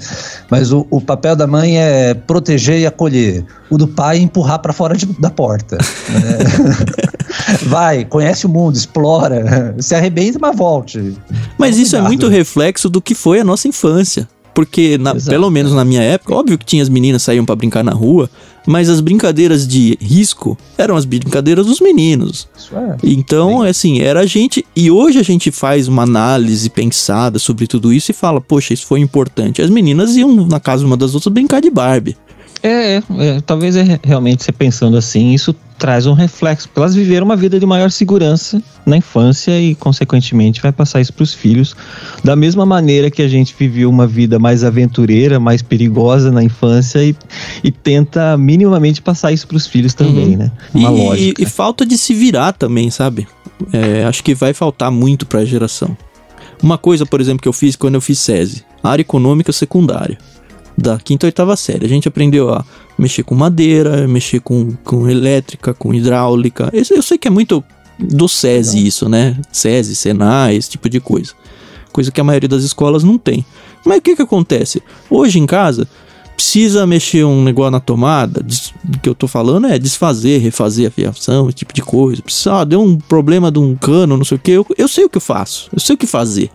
[0.50, 3.44] Mas o, o papel da mãe é proteger e acolher.
[3.70, 5.78] O do pai é empurrar pra fora de- da porta.
[5.78, 6.38] né?
[7.64, 11.14] Vai, conhece o mundo, explora, se arrebenta, mas volte.
[11.58, 14.28] Mas isso é muito reflexo do que foi a nossa infância.
[14.54, 17.56] Porque, na- pelo menos na minha época, óbvio que tinha as meninas que saíam pra
[17.56, 18.28] brincar na rua,
[18.66, 22.50] mas as brincadeiras de risco eram as brincadeiras dos meninos.
[22.58, 22.98] Isso é.
[23.04, 24.66] Então, assim, era a gente.
[24.76, 28.88] E hoje a gente faz uma análise pensada sobre tudo isso e fala, poxa, isso
[28.88, 29.62] foi importante.
[29.62, 32.18] As meninas iam na casa uma das outras brincar de Barbie.
[32.64, 36.80] É, é, é, talvez é, re- realmente você pensando assim, isso traz um reflexo, porque
[36.80, 41.24] elas viveram uma vida de maior segurança na infância e, consequentemente, vai passar isso para
[41.24, 41.76] os filhos.
[42.24, 47.04] Da mesma maneira que a gente viveu uma vida mais aventureira, mais perigosa na infância
[47.04, 47.16] e,
[47.64, 50.38] e tenta minimamente passar isso para os filhos também, Uhum.
[50.38, 50.52] né?
[50.74, 51.42] Uma e, lógica.
[51.42, 53.28] e falta de se virar também, sabe?
[53.74, 55.96] É, acho que vai faltar muito pra geração.
[56.62, 60.18] Uma coisa, por exemplo, que eu fiz quando eu fiz SESI, área econômica secundária,
[60.78, 61.86] da quinta ou oitava série.
[61.86, 62.64] A gente aprendeu a
[62.98, 66.70] mexer com madeira, mexer com, com elétrica, com hidráulica.
[66.74, 67.64] Esse- Eu sei que é muito
[68.00, 69.36] do SESI isso, né?
[69.52, 71.34] SESI, Senai, esse tipo de coisa.
[71.92, 73.44] Coisa que a maioria das escolas não tem.
[73.84, 74.84] Mas o que que acontece?
[75.10, 75.88] Hoje em casa,
[76.36, 78.46] precisa mexer um negócio na tomada,
[78.94, 82.22] o que eu tô falando é desfazer, refazer a fiação, esse tipo de coisa.
[82.22, 85.06] Precisa, ah, deu um problema de um cano, não sei o que, eu, eu sei
[85.06, 86.52] o que eu faço, eu sei o que fazer.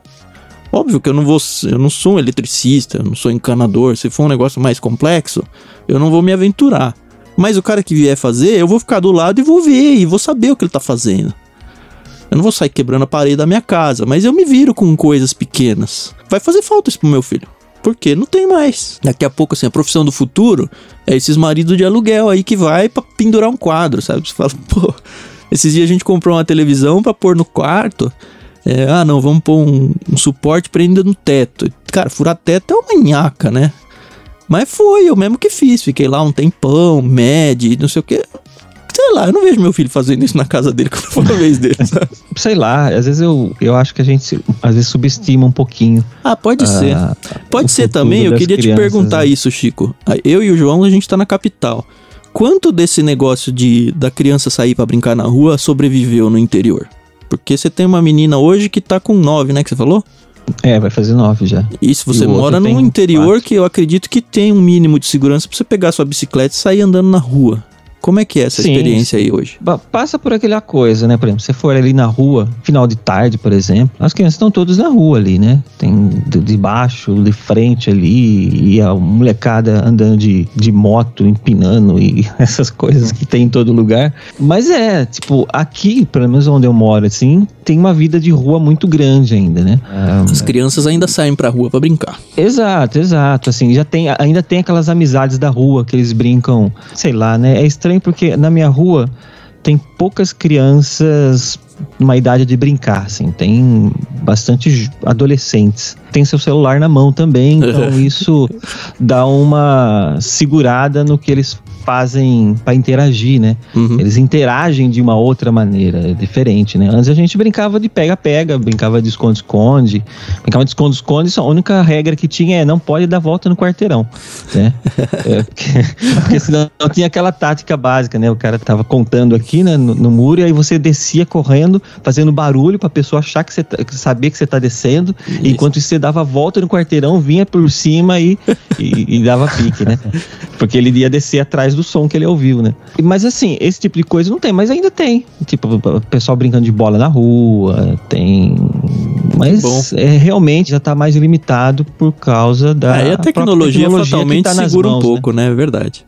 [0.73, 4.09] Óbvio que eu não vou, eu não sou um eletricista, eu não sou encanador, se
[4.09, 5.45] for um negócio mais complexo,
[5.87, 6.95] eu não vou me aventurar.
[7.37, 10.07] Mas o cara que vier fazer, eu vou ficar do lado e vou ver, e
[10.07, 11.35] vou saber o que ele tá fazendo.
[12.31, 14.97] Eu não vou sair quebrando a parede da minha casa, mas eu me viro com
[14.97, 16.15] coisas pequenas.
[16.31, 17.47] Vai fazer falta isso pro meu filho.
[17.83, 18.99] Porque não tem mais.
[19.03, 20.71] Daqui a pouco, assim, a profissão do futuro
[21.07, 24.27] é esses maridos de aluguel aí que vai pra pendurar um quadro, sabe?
[24.27, 24.95] Você fala, pô,
[25.51, 28.11] esses dias a gente comprou uma televisão pra pôr no quarto.
[28.65, 31.71] É, ah, não, vamos pôr um, um suporte prenda no teto.
[31.93, 33.73] Cara, furar teto é uma nhaca, né?
[34.49, 35.83] Mas foi, eu mesmo que fiz.
[35.83, 38.23] Fiquei lá um tempão, mede, não sei o que.
[38.95, 41.35] Sei lá, eu não vejo meu filho fazendo isso na casa dele quando for a
[41.35, 42.09] vez dele, sabe?
[42.37, 46.05] Sei lá, às vezes eu, eu acho que a gente às vezes subestima um pouquinho.
[46.23, 46.95] Ah, pode ser.
[46.95, 47.17] ah,
[47.51, 49.27] Pode o ser também, eu queria te crianças, perguntar né?
[49.27, 49.95] isso, Chico.
[50.05, 51.87] Ah, Eu e o João, a gente tá na capital.
[52.35, 56.87] Quanto desse negócio de da criança sair pra brincar na rua sobreviveu no interior?
[57.37, 60.05] Porque você tem uma menina hoje que tá com 9, né, que você falou?
[60.63, 61.65] É, vai fazer nove já.
[61.81, 63.43] E se você E mora num tem interior quatro.
[63.49, 66.59] que eu acredito que tem um mínimo de segurança pra você pegar sua bicicleta e
[66.59, 67.63] sair andando na rua.
[68.03, 69.59] Como é que é essa Sim, experiência aí hoje?
[69.93, 71.17] Passa por aquela coisa, né?
[71.17, 74.51] Por exemplo, você for ali na rua, final de tarde, por exemplo, as crianças estão
[74.51, 75.63] todas na rua ali, né?
[75.79, 81.99] Tem de, de baixo, de frente ali, e a molecada andando de, de moto, empinando
[82.01, 84.13] e essas coisas que tem em todo lugar.
[84.39, 88.59] Mas é, tipo, aqui, pelo menos onde eu moro, assim, tem uma vida de rua
[88.59, 89.81] muito grande ainda, né?
[89.89, 92.19] Ah, As crianças ainda saem pra rua pra brincar.
[92.37, 93.49] Exato, exato.
[93.51, 97.61] Assim, já tem, ainda tem aquelas amizades da rua que eles brincam, sei lá, né?
[97.61, 99.09] É estranho porque na minha rua
[99.63, 101.59] tem poucas crianças
[101.99, 105.97] numa idade de brincar, assim, tem bastante adolescentes.
[106.11, 108.49] Tem seu celular na mão também, então isso
[109.01, 113.57] dá uma segurada no que eles fazem para interagir, né?
[113.75, 113.99] Uhum.
[113.99, 116.89] Eles interagem de uma outra maneira, é diferente, né?
[116.91, 120.03] Antes a gente brincava de pega-pega, brincava de esconde-esconde,
[120.43, 124.07] brincava de esconde-esconde, a única regra que tinha é não pode dar volta no quarteirão,
[124.55, 124.73] né?
[125.25, 125.65] É, porque,
[126.21, 128.31] porque senão não tinha aquela tática básica, né?
[128.31, 131.72] O cara tava contando aqui né, no, no muro e aí você descia correndo,
[132.03, 135.15] fazendo barulho pra pessoa achar que você tá, saber que você tá descendo,
[135.45, 138.39] enquanto você dava a volta no quarteirão, vinha por cima e,
[138.79, 139.99] e, e dava pique, né?
[140.59, 142.75] Porque ele ia descer atrás do som que ele ouviu, né?
[143.03, 145.25] Mas assim, esse tipo de coisa não tem, mas ainda tem.
[145.47, 148.57] Tipo, o pessoal brincando de bola na rua, tem.
[149.37, 152.95] Mas é, realmente já tá mais limitado por causa da.
[152.95, 155.09] Aí a própria tecnologia, tecnologia fatalmente tá segura um mãos, né?
[155.09, 155.47] pouco, né?
[155.47, 156.05] É verdade.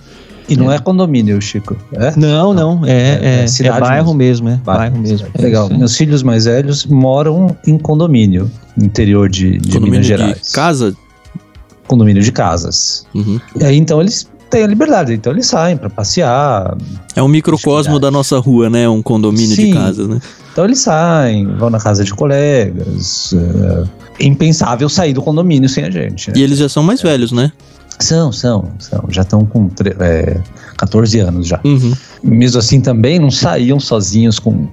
[0.48, 1.76] E não é condomínio, Chico.
[1.92, 2.12] É?
[2.16, 5.26] Não, não, é, É- é, é é bairro mesmo, é Bairro, bairro mesmo.
[5.34, 5.68] É Legal.
[5.70, 10.52] Meus filhos mais velhos moram em condomínio, interior de, de Condomínio Minas de Gerais.
[10.52, 10.94] casa.
[11.86, 13.06] Condomínio de casas.
[13.14, 13.38] Uhum.
[13.60, 16.76] E aí então eles têm a liberdade, então eles saem pra passear.
[17.16, 18.88] É um microcosmo da nossa rua, né?
[18.88, 19.72] Um condomínio de Sim.
[19.74, 20.20] casas, né?
[20.52, 23.34] Então eles saem, vão na casa de colegas.
[24.18, 26.28] É impensável sair do condomínio sem a gente.
[26.30, 26.36] né?
[26.38, 27.50] E eles já são mais velhos, né?
[27.98, 29.04] São, são, são.
[29.08, 29.70] Já estão com
[30.00, 30.40] é,
[30.76, 31.60] 14 anos já.
[31.64, 31.92] Uhum.
[32.22, 34.68] Mesmo assim também não saíam sozinhos com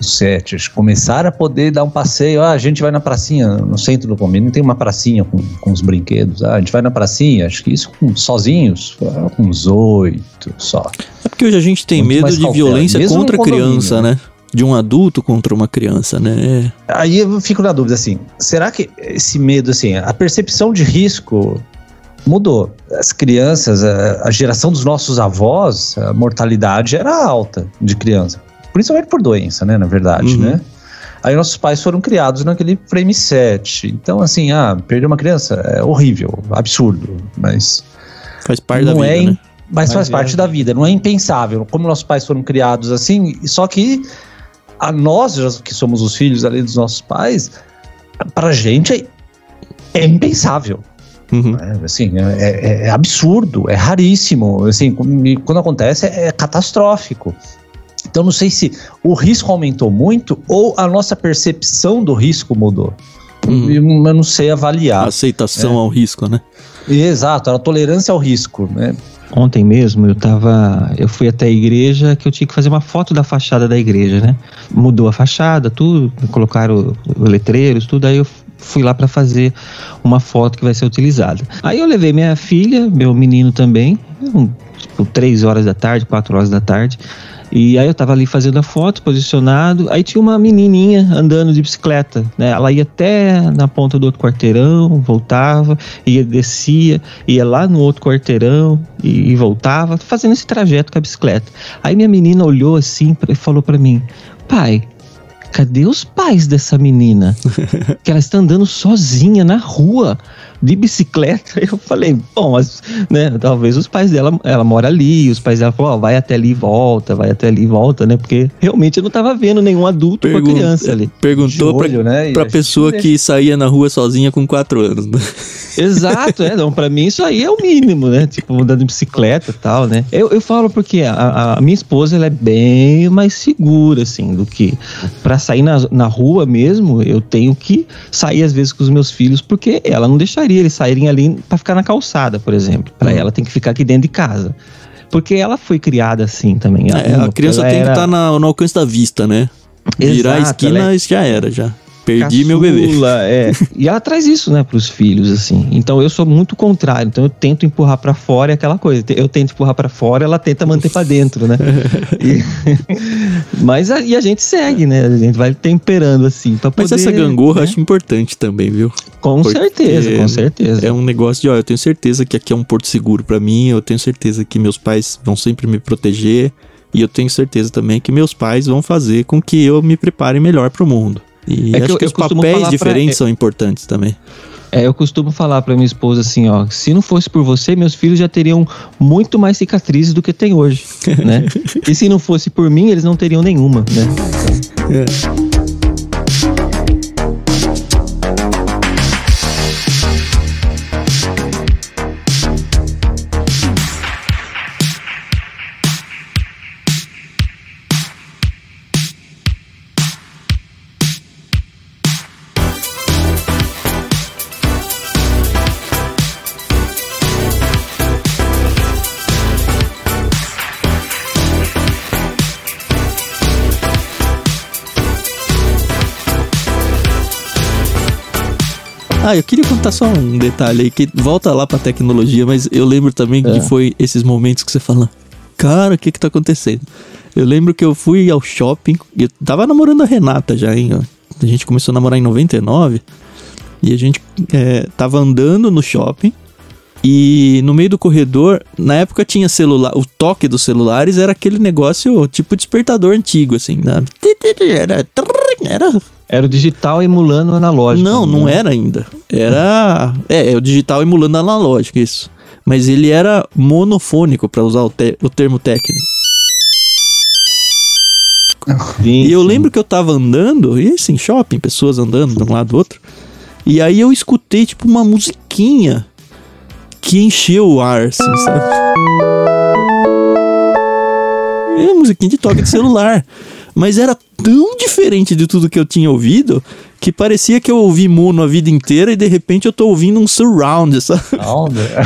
[0.00, 0.54] os sete.
[0.54, 2.42] Acho que Começaram a poder dar um passeio.
[2.42, 5.72] Ah, a gente vai na pracinha, no centro do condomínio tem uma pracinha com, com
[5.72, 6.42] os brinquedos.
[6.42, 7.46] Ah, a gente vai na pracinha.
[7.46, 10.90] Acho que isso com, sozinhos, ah, com uns oito só.
[11.24, 14.02] É porque hoje a gente tem Muito medo de cautela, violência mesmo contra condomínio, criança,
[14.02, 14.18] né?
[14.54, 16.70] De um adulto contra uma criança, né?
[16.86, 21.58] Aí eu fico na dúvida assim, será que esse medo, assim, a percepção de risco
[22.26, 22.74] mudou?
[22.92, 28.42] As crianças, a, a geração dos nossos avós, a mortalidade era alta de criança,
[28.72, 30.50] principalmente por doença, né, na verdade, Uhum.
[30.50, 30.60] né?
[31.22, 33.86] Aí nossos pais foram criados naquele frame set.
[33.86, 37.84] Então, assim, ah, perder uma criança é horrível, absurdo, mas
[38.44, 39.38] Faz parte da não vida, é, né?
[39.70, 41.64] mas, faz é parte da vida, não é impensável.
[41.70, 44.02] Como nossos pais foram criados assim, só que
[44.80, 47.52] a nós, que somos os filhos ali dos nossos pais,
[48.34, 48.92] pra gente
[49.94, 50.80] é, é impensável.
[51.32, 51.52] Uhum.
[51.52, 51.80] né?
[51.82, 52.22] Assim, é,
[52.82, 54.66] é- é absurdo, é raríssimo.
[54.66, 54.94] Assim,
[55.44, 57.34] quando acontece é, é catastrófico.
[58.08, 58.70] Então não sei se
[59.02, 62.92] o risco aumentou muito ou a nossa percepção do risco mudou.
[63.48, 63.70] Uhum.
[63.70, 65.08] Eu não sei A avaliar.
[65.08, 65.76] aceitação É.
[65.76, 66.40] ao risco, né?
[66.88, 68.94] Exato, a tolerância ao risco, né?
[69.34, 70.92] Ontem mesmo eu tava.
[70.98, 73.78] Eu fui até a igreja que eu tinha que fazer uma foto da fachada da
[73.78, 74.36] igreja, né?
[74.70, 78.26] Mudou a fachada, tudo, colocaram os letreiros, tudo, aí eu
[78.62, 79.52] fui lá para fazer
[80.02, 81.42] uma foto que vai ser utilizada.
[81.62, 83.98] Aí eu levei minha filha, meu menino também,
[84.78, 86.98] tipo, três horas da tarde, quatro horas da tarde.
[87.54, 91.60] E aí eu tava ali fazendo a foto, posicionado, aí tinha uma menininha andando de
[91.60, 92.48] bicicleta, né?
[92.48, 96.98] Ela ia até na ponta do outro quarteirão, voltava, ia descia,
[97.28, 101.52] ia lá no outro quarteirão e, e voltava, fazendo esse trajeto com a bicicleta.
[101.82, 104.02] Aí minha menina olhou assim e falou pra mim:
[104.48, 104.84] "Pai,
[105.52, 107.36] cadê os pais dessa menina?
[108.02, 110.18] que ela está andando sozinha na rua
[110.62, 111.60] de bicicleta.
[111.72, 115.72] Eu falei, bom, mas, né, talvez os pais dela, ela mora ali, os pais dela
[115.72, 118.16] falaram, ó, vai até ali e volta, vai até ali e volta, né?
[118.16, 121.10] Porque realmente eu não tava vendo nenhum adulto com a Pergun- criança ali.
[121.20, 122.32] Perguntou pra, olho, né?
[122.32, 125.18] Pra a gente pessoa que saía na rua sozinha com quatro anos, né?
[125.78, 128.26] Exato, é, não, pra mim isso aí é o mínimo, né?
[128.26, 130.04] Tipo, andando de bicicleta e tal, né?
[130.12, 134.44] Eu, eu falo porque a, a minha esposa, ela é bem mais segura, assim, do
[134.44, 134.74] que
[135.22, 139.10] pra sair na, na rua mesmo, eu tenho que sair às vezes com os meus
[139.10, 142.92] filhos, porque ela não deixaria eles saírem ali pra ficar na calçada, por exemplo.
[142.98, 143.16] Pra Uhum.
[143.18, 144.54] ela tem que ficar aqui dentro de casa.
[145.10, 146.90] Porque ela foi criada assim também.
[146.90, 149.48] Ela- É, a criança tem que era- estar no alcance da vista, né?
[149.98, 151.70] Virar a esquina, ela é- isso já era, já.
[152.04, 152.88] Perdi meu bebê.
[153.28, 153.52] É.
[153.76, 155.68] e ela traz isso, né, pros filhos, assim.
[155.70, 157.08] Então eu sou muito contrário.
[157.08, 159.04] Então eu tento empurrar para fora é aquela coisa.
[159.10, 161.56] Eu tento empurrar para fora, ela tenta manter para dentro, né?
[162.22, 162.42] E,
[163.62, 165.06] mas a, e a gente segue, né?
[165.06, 166.56] A gente vai temperando assim.
[166.56, 167.60] Pra mas poder, essa gangorra né?
[167.60, 168.92] eu acho importante também, viu?
[169.20, 170.86] Com Porque certeza, com certeza.
[170.86, 173.40] É um negócio de, ó, eu tenho certeza que aqui é um porto seguro para
[173.40, 176.52] mim, eu tenho certeza que meus pais vão sempre me proteger.
[176.94, 180.38] E eu tenho certeza também que meus pais vão fazer com que eu me prepare
[180.38, 181.22] melhor para o mundo.
[181.46, 183.28] E É que acho eu- que, eu os costumo papéis falar pra- diferentes é- são
[183.28, 184.16] importantes também.
[184.74, 187.94] É, eu costumo falar pra minha esposa assim, ó, se não fosse por você, meus
[187.94, 188.66] filhos já teriam
[188.98, 190.82] muito mais cicatrizes do que tem hoje,
[191.24, 191.44] né?
[191.86, 195.51] e se não fosse por mim, eles não teriam nenhuma, né?
[229.24, 232.84] Ah, eu queria contar só um detalhe aí, que volta lá pra tecnologia, mas eu
[232.84, 233.52] lembro também É.
[233.52, 235.08] que foi esses momentos que você fala,
[235.56, 236.80] cara, o que que tá acontecendo?
[237.34, 240.90] Eu lembro que eu fui ao shopping, eu tava namorando a Renata já, hein?
[241.40, 243.00] A gente começou a namorar em 99,
[243.80, 244.20] e a gente
[244.52, 246.32] é, tava andando no shopping,
[247.04, 251.58] e no meio do corredor, na época tinha celular, o toque dos celulares era aquele
[251.58, 254.02] negócio tipo despertador antigo, assim, né?
[254.78, 255.06] Era,
[255.64, 255.90] era
[256.28, 258.08] Era o digital emulando o analógico.
[258.08, 258.54] não, não né?
[258.54, 259.06] era ainda.
[259.28, 260.14] Era.
[260.28, 262.30] É, é o digital emulando analógico, isso.
[262.64, 266.00] Mas ele era monofônico, pra usar o, te- o termo técnico.
[269.02, 269.46] Sim, E eu sim.
[269.48, 273.00] lembro que eu tava andando, e assim, shopping, pessoas andando de um lado do outro.
[273.66, 276.06] E aí eu escutei, tipo, uma musiquinha
[277.02, 278.60] que encheu o ar, assim, sabe?
[281.78, 283.26] É musiquinha de toque de celular.
[283.74, 286.62] Mas era tão diferente de tudo que eu tinha ouvido
[287.00, 290.20] que parecia que eu ouvi mono a vida inteira e de repente eu tô ouvindo
[290.20, 291.22] um surround, sabe?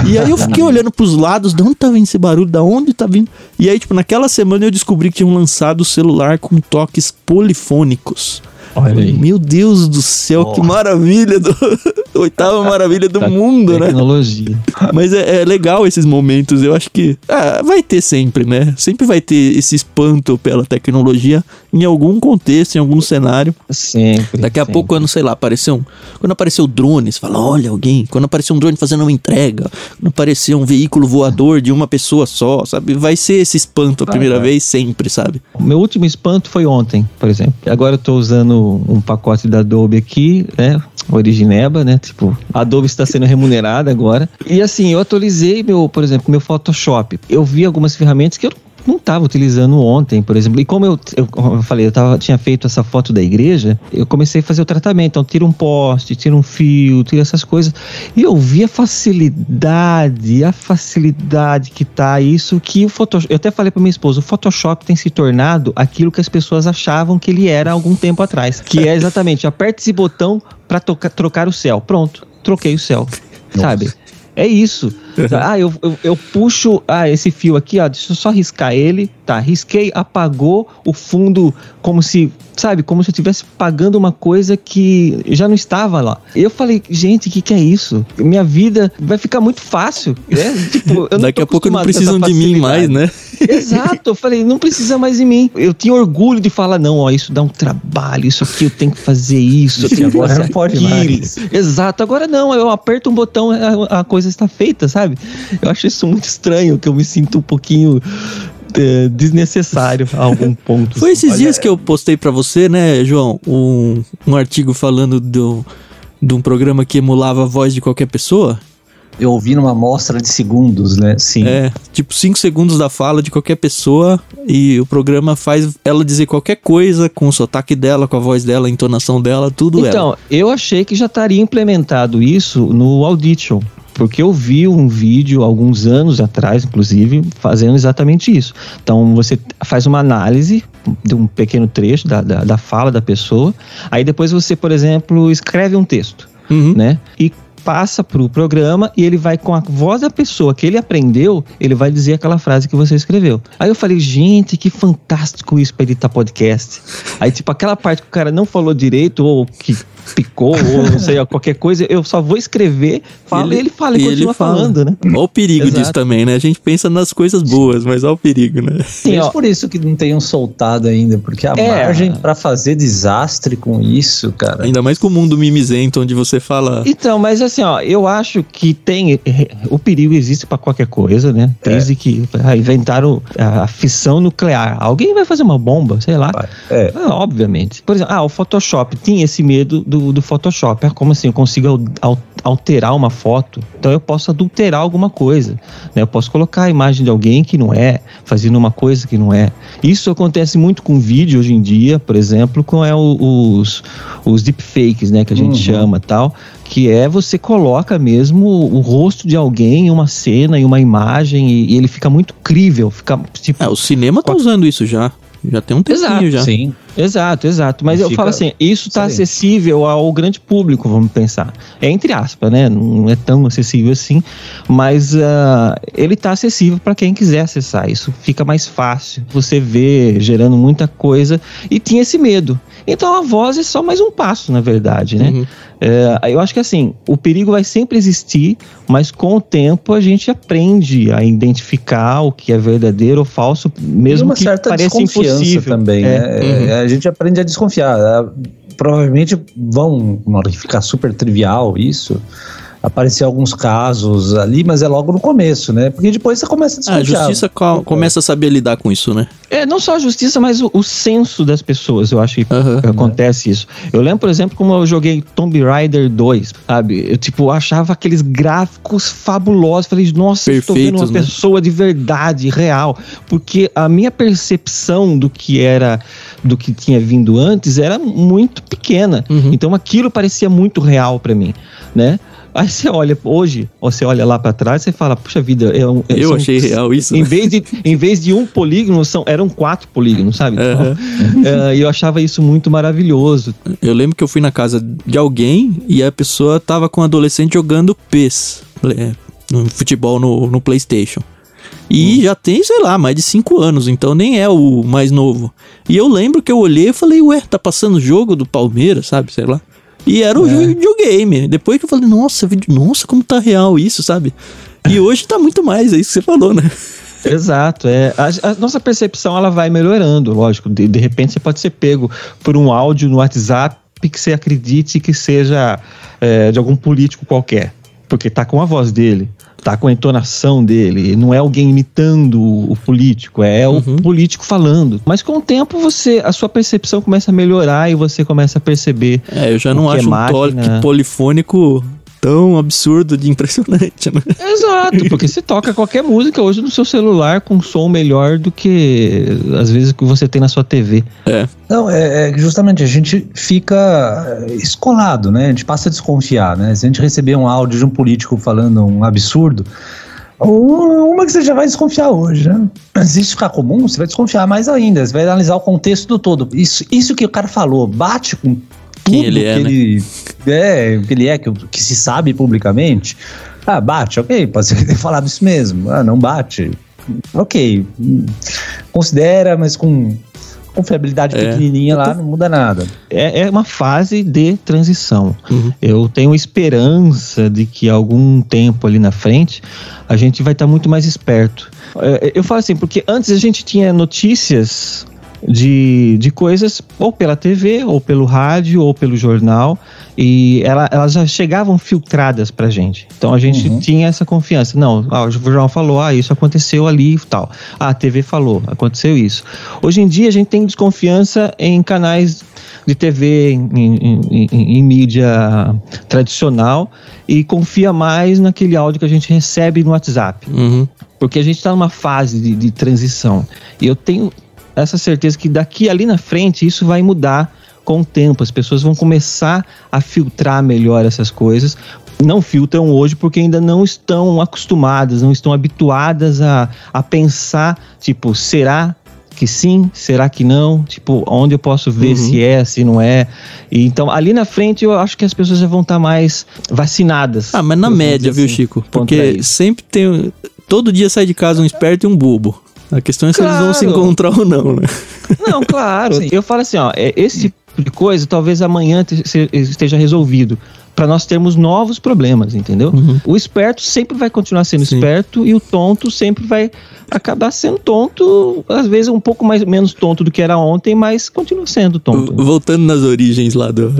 [0.06, 2.94] E aí eu fiquei olhando pros lados, de onde tá vindo esse barulho, da onde
[2.94, 3.28] tá vindo?
[3.58, 8.42] E aí, tipo, naquela semana eu descobri que tinham lançado o celular com toques polifônicos.
[8.76, 9.12] Olha aí.
[9.12, 11.54] Meu Deus do céu, que maravilha do
[12.14, 13.86] oitava maravilha do mundo, né?
[13.86, 14.58] Tecnologia.
[14.92, 16.62] Mas é, é legal esses momentos.
[16.62, 18.74] Eu acho que ah, vai ter sempre, né?
[18.76, 21.42] Sempre vai ter esse espanto pela tecnologia
[21.72, 23.54] em algum contexto, em algum cenário.
[23.70, 24.40] Sempre.
[24.40, 24.72] Daqui a sempre.
[24.72, 25.84] pouco, quando, sei lá, apareceu um.
[26.18, 28.06] Quando apareceu drone, você fala, olha alguém.
[28.06, 29.70] Quando apareceu um drone fazendo uma entrega.
[29.98, 32.94] Quando apareceu um veículo voador de uma pessoa só, sabe?
[32.94, 34.50] Vai ser esse espanto a primeira vai.
[34.50, 35.42] vez sempre, sabe?
[35.54, 37.54] O meu último espanto foi ontem, por exemplo.
[37.66, 40.80] Agora eu tô usando um pacote da Adobe aqui, né?
[41.10, 41.98] Origineba, né?
[41.98, 44.28] Tipo, a Adobe está sendo remunerada agora.
[44.44, 47.18] E assim, eu atualizei meu, por exemplo, meu Photoshop.
[47.28, 50.60] Eu vi algumas ferramentas que eu não estava utilizando ontem, por exemplo.
[50.60, 54.06] E como eu, eu, eu falei, eu tava, tinha feito essa foto da igreja, eu
[54.06, 55.06] comecei a fazer o tratamento.
[55.06, 57.74] Então, tira um poste, tira um fio, tira essas coisas.
[58.16, 63.32] E eu vi a facilidade, a facilidade que tá isso, que o Photoshop.
[63.32, 66.66] Eu até falei para minha esposa, o Photoshop tem se tornado aquilo que as pessoas
[66.66, 68.60] achavam que ele era há algum tempo atrás.
[68.60, 71.80] Que é exatamente, aperta esse botão para trocar o céu.
[71.80, 73.06] Pronto, troquei o céu.
[73.54, 73.90] Sabe?
[74.36, 74.92] É isso.
[75.32, 79.10] Ah, eu, eu, eu puxo ah, esse fio aqui, ó, deixa eu só riscar ele.
[79.24, 84.56] Tá, risquei, apagou o fundo como se, sabe, como se eu estivesse pagando uma coisa
[84.56, 86.20] que já não estava lá.
[86.34, 88.04] Eu falei, gente, o que, que é isso?
[88.18, 90.14] Minha vida vai ficar muito fácil.
[90.28, 90.68] Né?
[90.70, 93.10] Tipo, eu Daqui a pouco não precisam de mim mais, né?
[93.40, 95.50] Exato, eu falei, não precisa mais de mim.
[95.54, 98.90] Eu tinha orgulho de falar, não, ó, isso dá um trabalho, isso aqui eu tenho
[98.90, 101.36] que fazer isso, eu tenho que Agora fazer não pode mais.
[101.52, 105.16] Exato, agora não, eu aperto um botão, a, a coisa está feita, sabe?
[105.60, 108.00] Eu acho isso muito estranho, que eu me sinto um pouquinho
[108.74, 110.98] é, desnecessário a algum ponto.
[110.98, 111.28] Foi assim.
[111.28, 115.64] esses dias que eu postei pra você, né, João, um, um artigo falando do,
[116.20, 118.58] de um programa que emulava a voz de qualquer pessoa.
[119.18, 121.16] Eu ouvi numa amostra de segundos, né?
[121.18, 121.46] Sim.
[121.46, 126.26] É, tipo 5 segundos da fala de qualquer pessoa e o programa faz ela dizer
[126.26, 129.88] qualquer coisa com o sotaque dela, com a voz dela, a entonação dela, tudo ela.
[129.88, 133.60] Então, eu achei que já estaria implementado isso no Audition.
[133.94, 138.52] Porque eu vi um vídeo alguns anos atrás, inclusive, fazendo exatamente isso.
[138.82, 140.62] Então você faz uma análise
[141.02, 143.54] de um pequeno trecho da, da, da fala da pessoa,
[143.90, 146.74] aí depois você, por exemplo, escreve um texto, Uhum.
[146.76, 146.98] né?
[147.18, 147.32] E
[147.66, 151.74] passa pro programa e ele vai com a voz da pessoa que ele aprendeu, ele
[151.74, 153.42] vai dizer aquela frase que você escreveu.
[153.58, 156.80] Aí eu falei, gente, que fantástico isso para editar podcast.
[157.18, 159.76] Aí, tipo, aquela parte que o cara não falou direito ou que
[160.14, 163.98] picou ou não sei, qualquer coisa, eu só vou escrever, fala ele, e ele fala
[163.98, 164.56] e, e continua fala.
[164.56, 164.96] falando, né?
[165.04, 165.78] Olha o perigo Exato.
[165.78, 166.34] disso também, né?
[166.34, 168.84] A gente pensa nas coisas boas, mas olha o perigo, né?
[168.86, 172.74] Sim, ó, por isso que não tenham soltado ainda, porque a é, margem para fazer
[172.74, 174.64] desastre com isso, cara.
[174.64, 176.82] Ainda mais com o mundo mimizento, onde você fala.
[176.86, 179.20] Então, mas assim, ó, eu acho que tem.
[179.68, 181.50] O perigo existe para qualquer coisa, né?
[181.62, 181.96] Desde é.
[181.96, 184.76] que ah, inventaram a fissão nuclear.
[184.80, 186.30] Alguém vai fazer uma bomba, sei lá.
[186.70, 186.92] É.
[186.94, 187.82] Ah, obviamente.
[187.82, 190.86] Por exemplo, ah, o Photoshop tinha esse medo do do, do Photoshop.
[190.86, 191.28] É como assim?
[191.28, 191.68] Eu consigo
[192.00, 192.26] alterar
[192.94, 195.52] uma foto, então eu posso adulterar alguma coisa.
[195.94, 196.02] Né?
[196.02, 199.32] Eu posso colocar a imagem de alguém que não é, fazendo uma coisa que não
[199.32, 199.50] é.
[199.82, 203.82] Isso acontece muito com vídeo hoje em dia, por exemplo, com é, os,
[204.24, 205.24] os deepfakes, né?
[205.24, 205.76] Que a gente uhum.
[205.76, 206.34] chama tal
[206.68, 211.48] que é você coloca mesmo o rosto de alguém em uma cena, em uma imagem,
[211.48, 212.90] e, e ele fica muito crível.
[212.90, 215.12] Fica, tipo, é, o cinema tá usando isso já.
[215.44, 216.42] Já tem um tempinho exato, já.
[216.42, 216.74] Sim.
[216.96, 217.84] Exato, exato.
[217.84, 221.52] Mas eu falo assim, isso está acessível ao grande público, vamos pensar.
[221.80, 222.68] É entre aspas, né?
[222.68, 224.22] Não é tão acessível assim,
[224.66, 225.18] mas uh,
[225.94, 227.90] ele está acessível para quem quiser acessar.
[227.90, 229.22] Isso fica mais fácil.
[229.30, 232.58] Você vê gerando muita coisa e tinha esse medo.
[232.86, 235.30] Então a voz é só mais um passo, na verdade, né?
[235.30, 235.46] Uhum.
[235.80, 238.56] É, eu acho que assim, o perigo vai sempre existir,
[238.88, 243.70] mas com o tempo a gente aprende a identificar o que é verdadeiro ou falso,
[243.78, 245.76] mesmo que pareça impossível.
[245.76, 246.18] também, é.
[246.18, 246.40] né?
[246.40, 246.68] Uhum.
[246.68, 247.98] É, a gente aprende a desconfiar.
[247.98, 252.20] É, provavelmente vão, na hora que ficar super trivial isso,
[252.86, 255.90] aparecer alguns casos ali, mas é logo no começo, né?
[255.90, 257.18] Porque depois você começa a desconfiar.
[257.18, 259.26] a justiça co começa a saber lidar com isso, né?
[259.50, 262.90] É, não só a justiça, mas o, o senso das pessoas, eu acho que uhum,
[262.90, 263.66] acontece isso.
[263.92, 267.10] Eu lembro, por exemplo, como eu joguei Tomb Raider 2, sabe?
[267.10, 269.88] Eu, tipo, achava aqueles gráficos fabulosos.
[269.88, 271.20] Falei, nossa, Perfeitos, estou vendo uma né?
[271.20, 272.96] pessoa de verdade, real.
[273.26, 275.98] Porque a minha percepção do que era,
[276.44, 279.24] do que tinha vindo antes era muito pequena.
[279.28, 279.50] Uhum.
[279.52, 281.52] Então aquilo parecia muito real para mim,
[281.92, 282.20] né?
[282.56, 285.86] Aí você olha hoje, ou você olha lá para trás, você fala, puxa vida, é
[285.86, 287.14] um, é, eu são, achei real isso.
[287.14, 290.56] Em vez de, em vez de um polígono, são, eram quatro polígonos, sabe?
[290.56, 291.44] Uhum.
[291.44, 293.54] é, eu achava isso muito maravilhoso.
[293.82, 297.04] Eu lembro que eu fui na casa de alguém e a pessoa tava com um
[297.04, 298.62] adolescente jogando PES,
[298.96, 299.12] é,
[299.50, 301.20] no futebol no, no PlayStation.
[301.90, 302.22] E hum.
[302.22, 305.52] já tem, sei lá, mais de cinco anos, então nem é o mais novo.
[305.88, 309.06] E eu lembro que eu olhei e falei, ué, tá passando o jogo do Palmeiras,
[309.06, 309.32] sabe?
[309.32, 309.60] Sei lá.
[310.06, 310.66] E era um é.
[310.66, 311.48] videogame.
[311.48, 314.32] Depois que eu falei, nossa, nossa, como tá real isso, sabe?
[314.88, 316.70] E hoje tá muito mais, é isso que você falou, né?
[317.24, 318.14] Exato, é.
[318.16, 320.68] A, a, nossa percepção ela vai melhorando, lógico.
[320.68, 322.10] De, de repente você pode ser pego
[322.42, 325.80] por um áudio no WhatsApp que você acredite que seja
[326.20, 327.74] é, de algum político qualquer,
[328.08, 329.28] porque tá com a voz dele
[329.62, 333.78] tá com a entonação dele, não é alguém imitando o político, é uhum.
[333.78, 335.00] o político falando.
[335.04, 338.60] Mas com o tempo você, a sua percepção começa a melhorar e você começa a
[338.60, 339.20] perceber.
[339.30, 340.78] É, eu já não acho é máquina...
[340.78, 341.84] um polifônico
[342.26, 344.20] tão absurdo de impressionante, né?
[344.52, 349.26] Exato, porque você toca qualquer música hoje no seu celular com som melhor do que
[349.56, 351.04] às vezes que você tem na sua TV.
[351.24, 351.46] É.
[351.68, 355.44] Não, é, é, justamente a gente fica escolado, né?
[355.44, 356.74] A gente passa a desconfiar, né?
[356.74, 359.64] Se a gente receber um áudio de um político falando um absurdo,
[360.40, 362.68] uma que você já vai desconfiar hoje, né?
[363.04, 365.06] Se isso ficar comum, você vai desconfiar mais ainda.
[365.06, 366.48] Você vai analisar o contexto do todo.
[366.52, 368.56] Isso, isso que o cara falou bate com
[369.06, 369.70] tudo ele é, que, né?
[369.70, 370.04] ele,
[370.46, 373.16] é, que ele é, que, que se sabe publicamente,
[373.66, 375.90] ah, bate, ok, pode ser que tenha falado isso mesmo.
[375.90, 376.70] Ah, não bate.
[377.34, 377.86] Ok.
[378.92, 380.16] Considera, mas com
[380.74, 381.52] confiabilidade é.
[381.52, 382.86] pequenininha lá, não muda nada.
[383.08, 385.34] É, é uma fase de transição.
[385.50, 385.72] Uhum.
[385.80, 389.62] Eu tenho esperança de que algum tempo ali na frente
[390.06, 391.70] a gente vai estar muito mais esperto.
[391.98, 395.06] É, eu falo assim, porque antes a gente tinha notícias
[395.46, 399.78] de, de coisas ou pela TV, ou pelo rádio, ou pelo jornal,
[400.16, 403.06] e ela, elas já chegavam filtradas pra gente.
[403.16, 403.78] Então a gente uhum.
[403.78, 404.78] tinha essa confiança.
[404.78, 407.50] Não, ah, o jornal falou, ah, isso aconteceu ali e tal.
[407.78, 409.44] Ah, a TV falou, aconteceu isso.
[409.82, 412.42] Hoje em dia a gente tem desconfiança em canais
[412.86, 415.74] de TV, em, em, em, em mídia
[416.08, 416.90] tradicional,
[417.26, 420.48] e confia mais naquele áudio que a gente recebe no WhatsApp.
[420.48, 420.86] Uhum.
[421.18, 423.46] Porque a gente está numa fase de, de transição.
[423.80, 424.30] E eu tenho
[424.76, 427.52] essa certeza que daqui ali na frente isso vai mudar
[427.84, 428.42] com o tempo.
[428.42, 431.76] As pessoas vão começar a filtrar melhor essas coisas.
[432.22, 438.34] Não filtram hoje porque ainda não estão acostumadas, não estão habituadas a, a pensar, tipo,
[438.34, 438.94] será
[439.36, 439.90] que sim?
[439.92, 440.82] Será que não?
[440.82, 442.16] Tipo, onde eu posso ver uhum.
[442.16, 443.26] se é, se não é?
[443.70, 446.46] E, então, ali na frente, eu acho que as pessoas já vão estar tá mais
[446.70, 447.54] vacinadas.
[447.54, 448.84] Ah, mas na média, viu, assim, Chico?
[448.90, 450.32] Porque sempre tem.
[450.66, 452.65] Todo dia sai de casa um esperto e um bobo.
[452.90, 453.54] A questão é se claro.
[453.54, 454.86] eles vão se encontrar ou não, né?
[455.46, 456.14] Não, claro.
[456.14, 456.28] Sim.
[456.30, 459.04] Eu falo assim, ó, é, esse tipo de coisa talvez amanhã
[459.52, 460.58] esteja resolvido
[460.96, 462.88] para nós termos novos problemas, entendeu?
[462.88, 463.20] Uhum.
[463.26, 464.94] O esperto sempre vai continuar sendo Sim.
[464.94, 466.70] esperto e o tonto sempre vai
[467.10, 471.28] acabar sendo tonto, às vezes um pouco mais menos tonto do que era ontem, mas
[471.28, 472.32] continua sendo tonto.
[472.34, 473.90] Voltando nas origens lá do,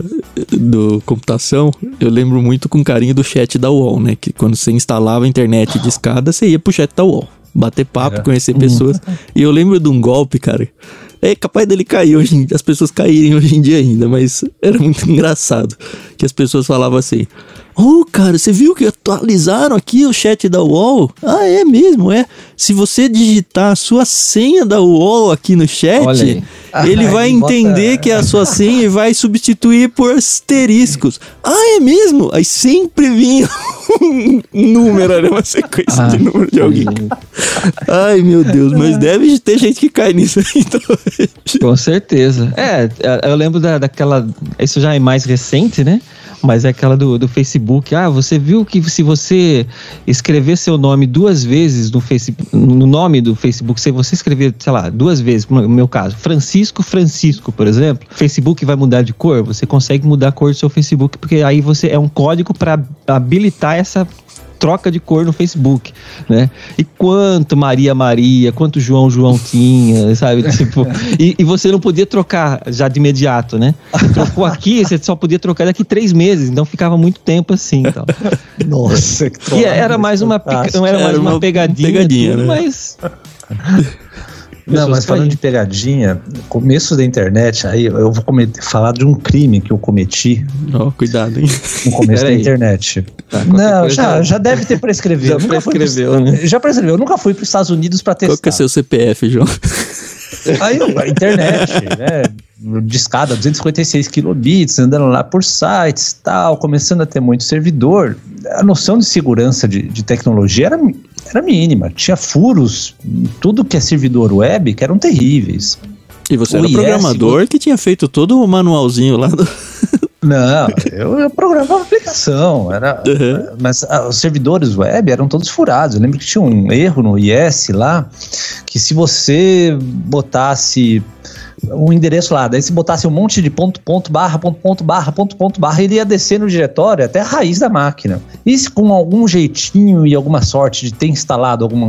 [0.51, 1.71] do computação,
[2.01, 4.17] eu lembro muito com carinho do chat da UOL, né?
[4.19, 7.29] Que quando você instalava a internet de escada, você ia pro chat da UOL.
[7.59, 8.23] Bater papo, é.
[8.23, 9.01] conhecer pessoas.
[9.35, 10.69] E eu lembro de um golpe, cara,
[11.23, 14.79] é capaz dele cair hoje, em, as pessoas caírem hoje em dia ainda, mas era
[14.79, 15.75] muito engraçado
[16.17, 17.27] que as pessoas falavam assim:
[17.75, 21.11] Oh, cara, você viu que atualizaram aqui o chat da UOL?
[21.23, 22.27] Ah, é mesmo, é.
[22.57, 26.43] Se você digitar a sua senha da UOL aqui no chat,
[26.87, 28.03] ele vai entender bota...
[28.03, 31.21] que é a sua senha e vai substituir por asteriscos.
[31.45, 32.31] Ah, é mesmo?
[32.33, 33.49] Aí sempre vinha
[34.01, 35.29] um número, né?
[35.29, 36.87] Uma sequência ah, de número de alguém.
[37.89, 40.81] Ai, meu Deus, mas deve ter gente que cai nisso aí, então.
[41.61, 42.53] Com certeza.
[42.57, 42.89] É,
[43.29, 44.27] eu lembro da, daquela.
[44.59, 46.01] Isso já é mais recente, né?
[46.43, 47.95] Mas é aquela do, do Facebook.
[47.95, 49.67] Ah, você viu que se você
[50.07, 54.73] escrever seu nome duas vezes no, Facebook, no nome do Facebook, se você escrever, sei
[54.73, 59.43] lá, duas vezes, no meu caso, Francisco Francisco, por exemplo, Facebook vai mudar de cor,
[59.43, 62.81] você consegue mudar a cor do seu Facebook, porque aí você é um código para
[63.07, 64.07] habilitar essa
[64.59, 65.93] troca de cor no Facebook,
[66.29, 66.51] né?
[66.77, 70.45] E quanto Maria Maria, quanto João João tinha, sabe?
[70.57, 70.87] Tipo,
[71.19, 73.75] e, e, você não podia trocar já de imediato, né?
[73.93, 77.83] Você trocou aqui, você só podia trocar daqui três meses, então ficava muito tempo assim.
[77.87, 78.05] Então.
[78.67, 80.43] Nossa, que E era mais uma,
[80.75, 82.47] não era mais era uma, uma pegadinha, pegadinha tudo, né?
[82.47, 82.99] mas
[84.67, 89.15] não, mas falando de pegadinha, começo da internet, aí eu vou cometer, falar de um
[89.15, 90.45] crime que eu cometi.
[90.75, 91.47] Oh, cuidado, hein?
[91.85, 93.07] No começo da internet.
[93.31, 95.39] Tá, não, já, já deve ter prescrevido.
[95.41, 96.37] Já prescreveu, né?
[96.45, 96.95] Já prescreveu.
[96.95, 98.35] Eu nunca fui para os Estados Unidos para testar.
[98.35, 99.47] Qual que é seu CPF, João?
[100.61, 102.23] Aí, a internet, né?
[102.83, 108.17] De escada, 256 kilobits, andando lá por sites tal, começando a ter muito servidor.
[108.53, 110.79] A noção de segurança de, de tecnologia era
[111.29, 111.91] era mínima.
[111.91, 112.95] Tinha furos,
[113.41, 115.79] tudo que é servidor web que eram terríveis.
[116.31, 119.47] E você o era IS, programador que tinha feito todo o manualzinho lá do...
[120.27, 123.57] Não, eu, eu programava aplicação, era, uhum.
[123.61, 125.95] mas ah, os servidores web eram todos furados.
[125.95, 128.09] Eu lembro que tinha um erro no IS lá,
[128.67, 131.03] que se você botasse
[131.65, 135.11] um endereço lá, daí se botasse um monte de ponto, ponto, barra, ponto, ponto, barra,
[135.11, 138.21] ponto, ponto, barra, ele ia descer no diretório até a raiz da máquina.
[138.45, 141.87] E se com algum jeitinho e alguma sorte de ter instalado alguma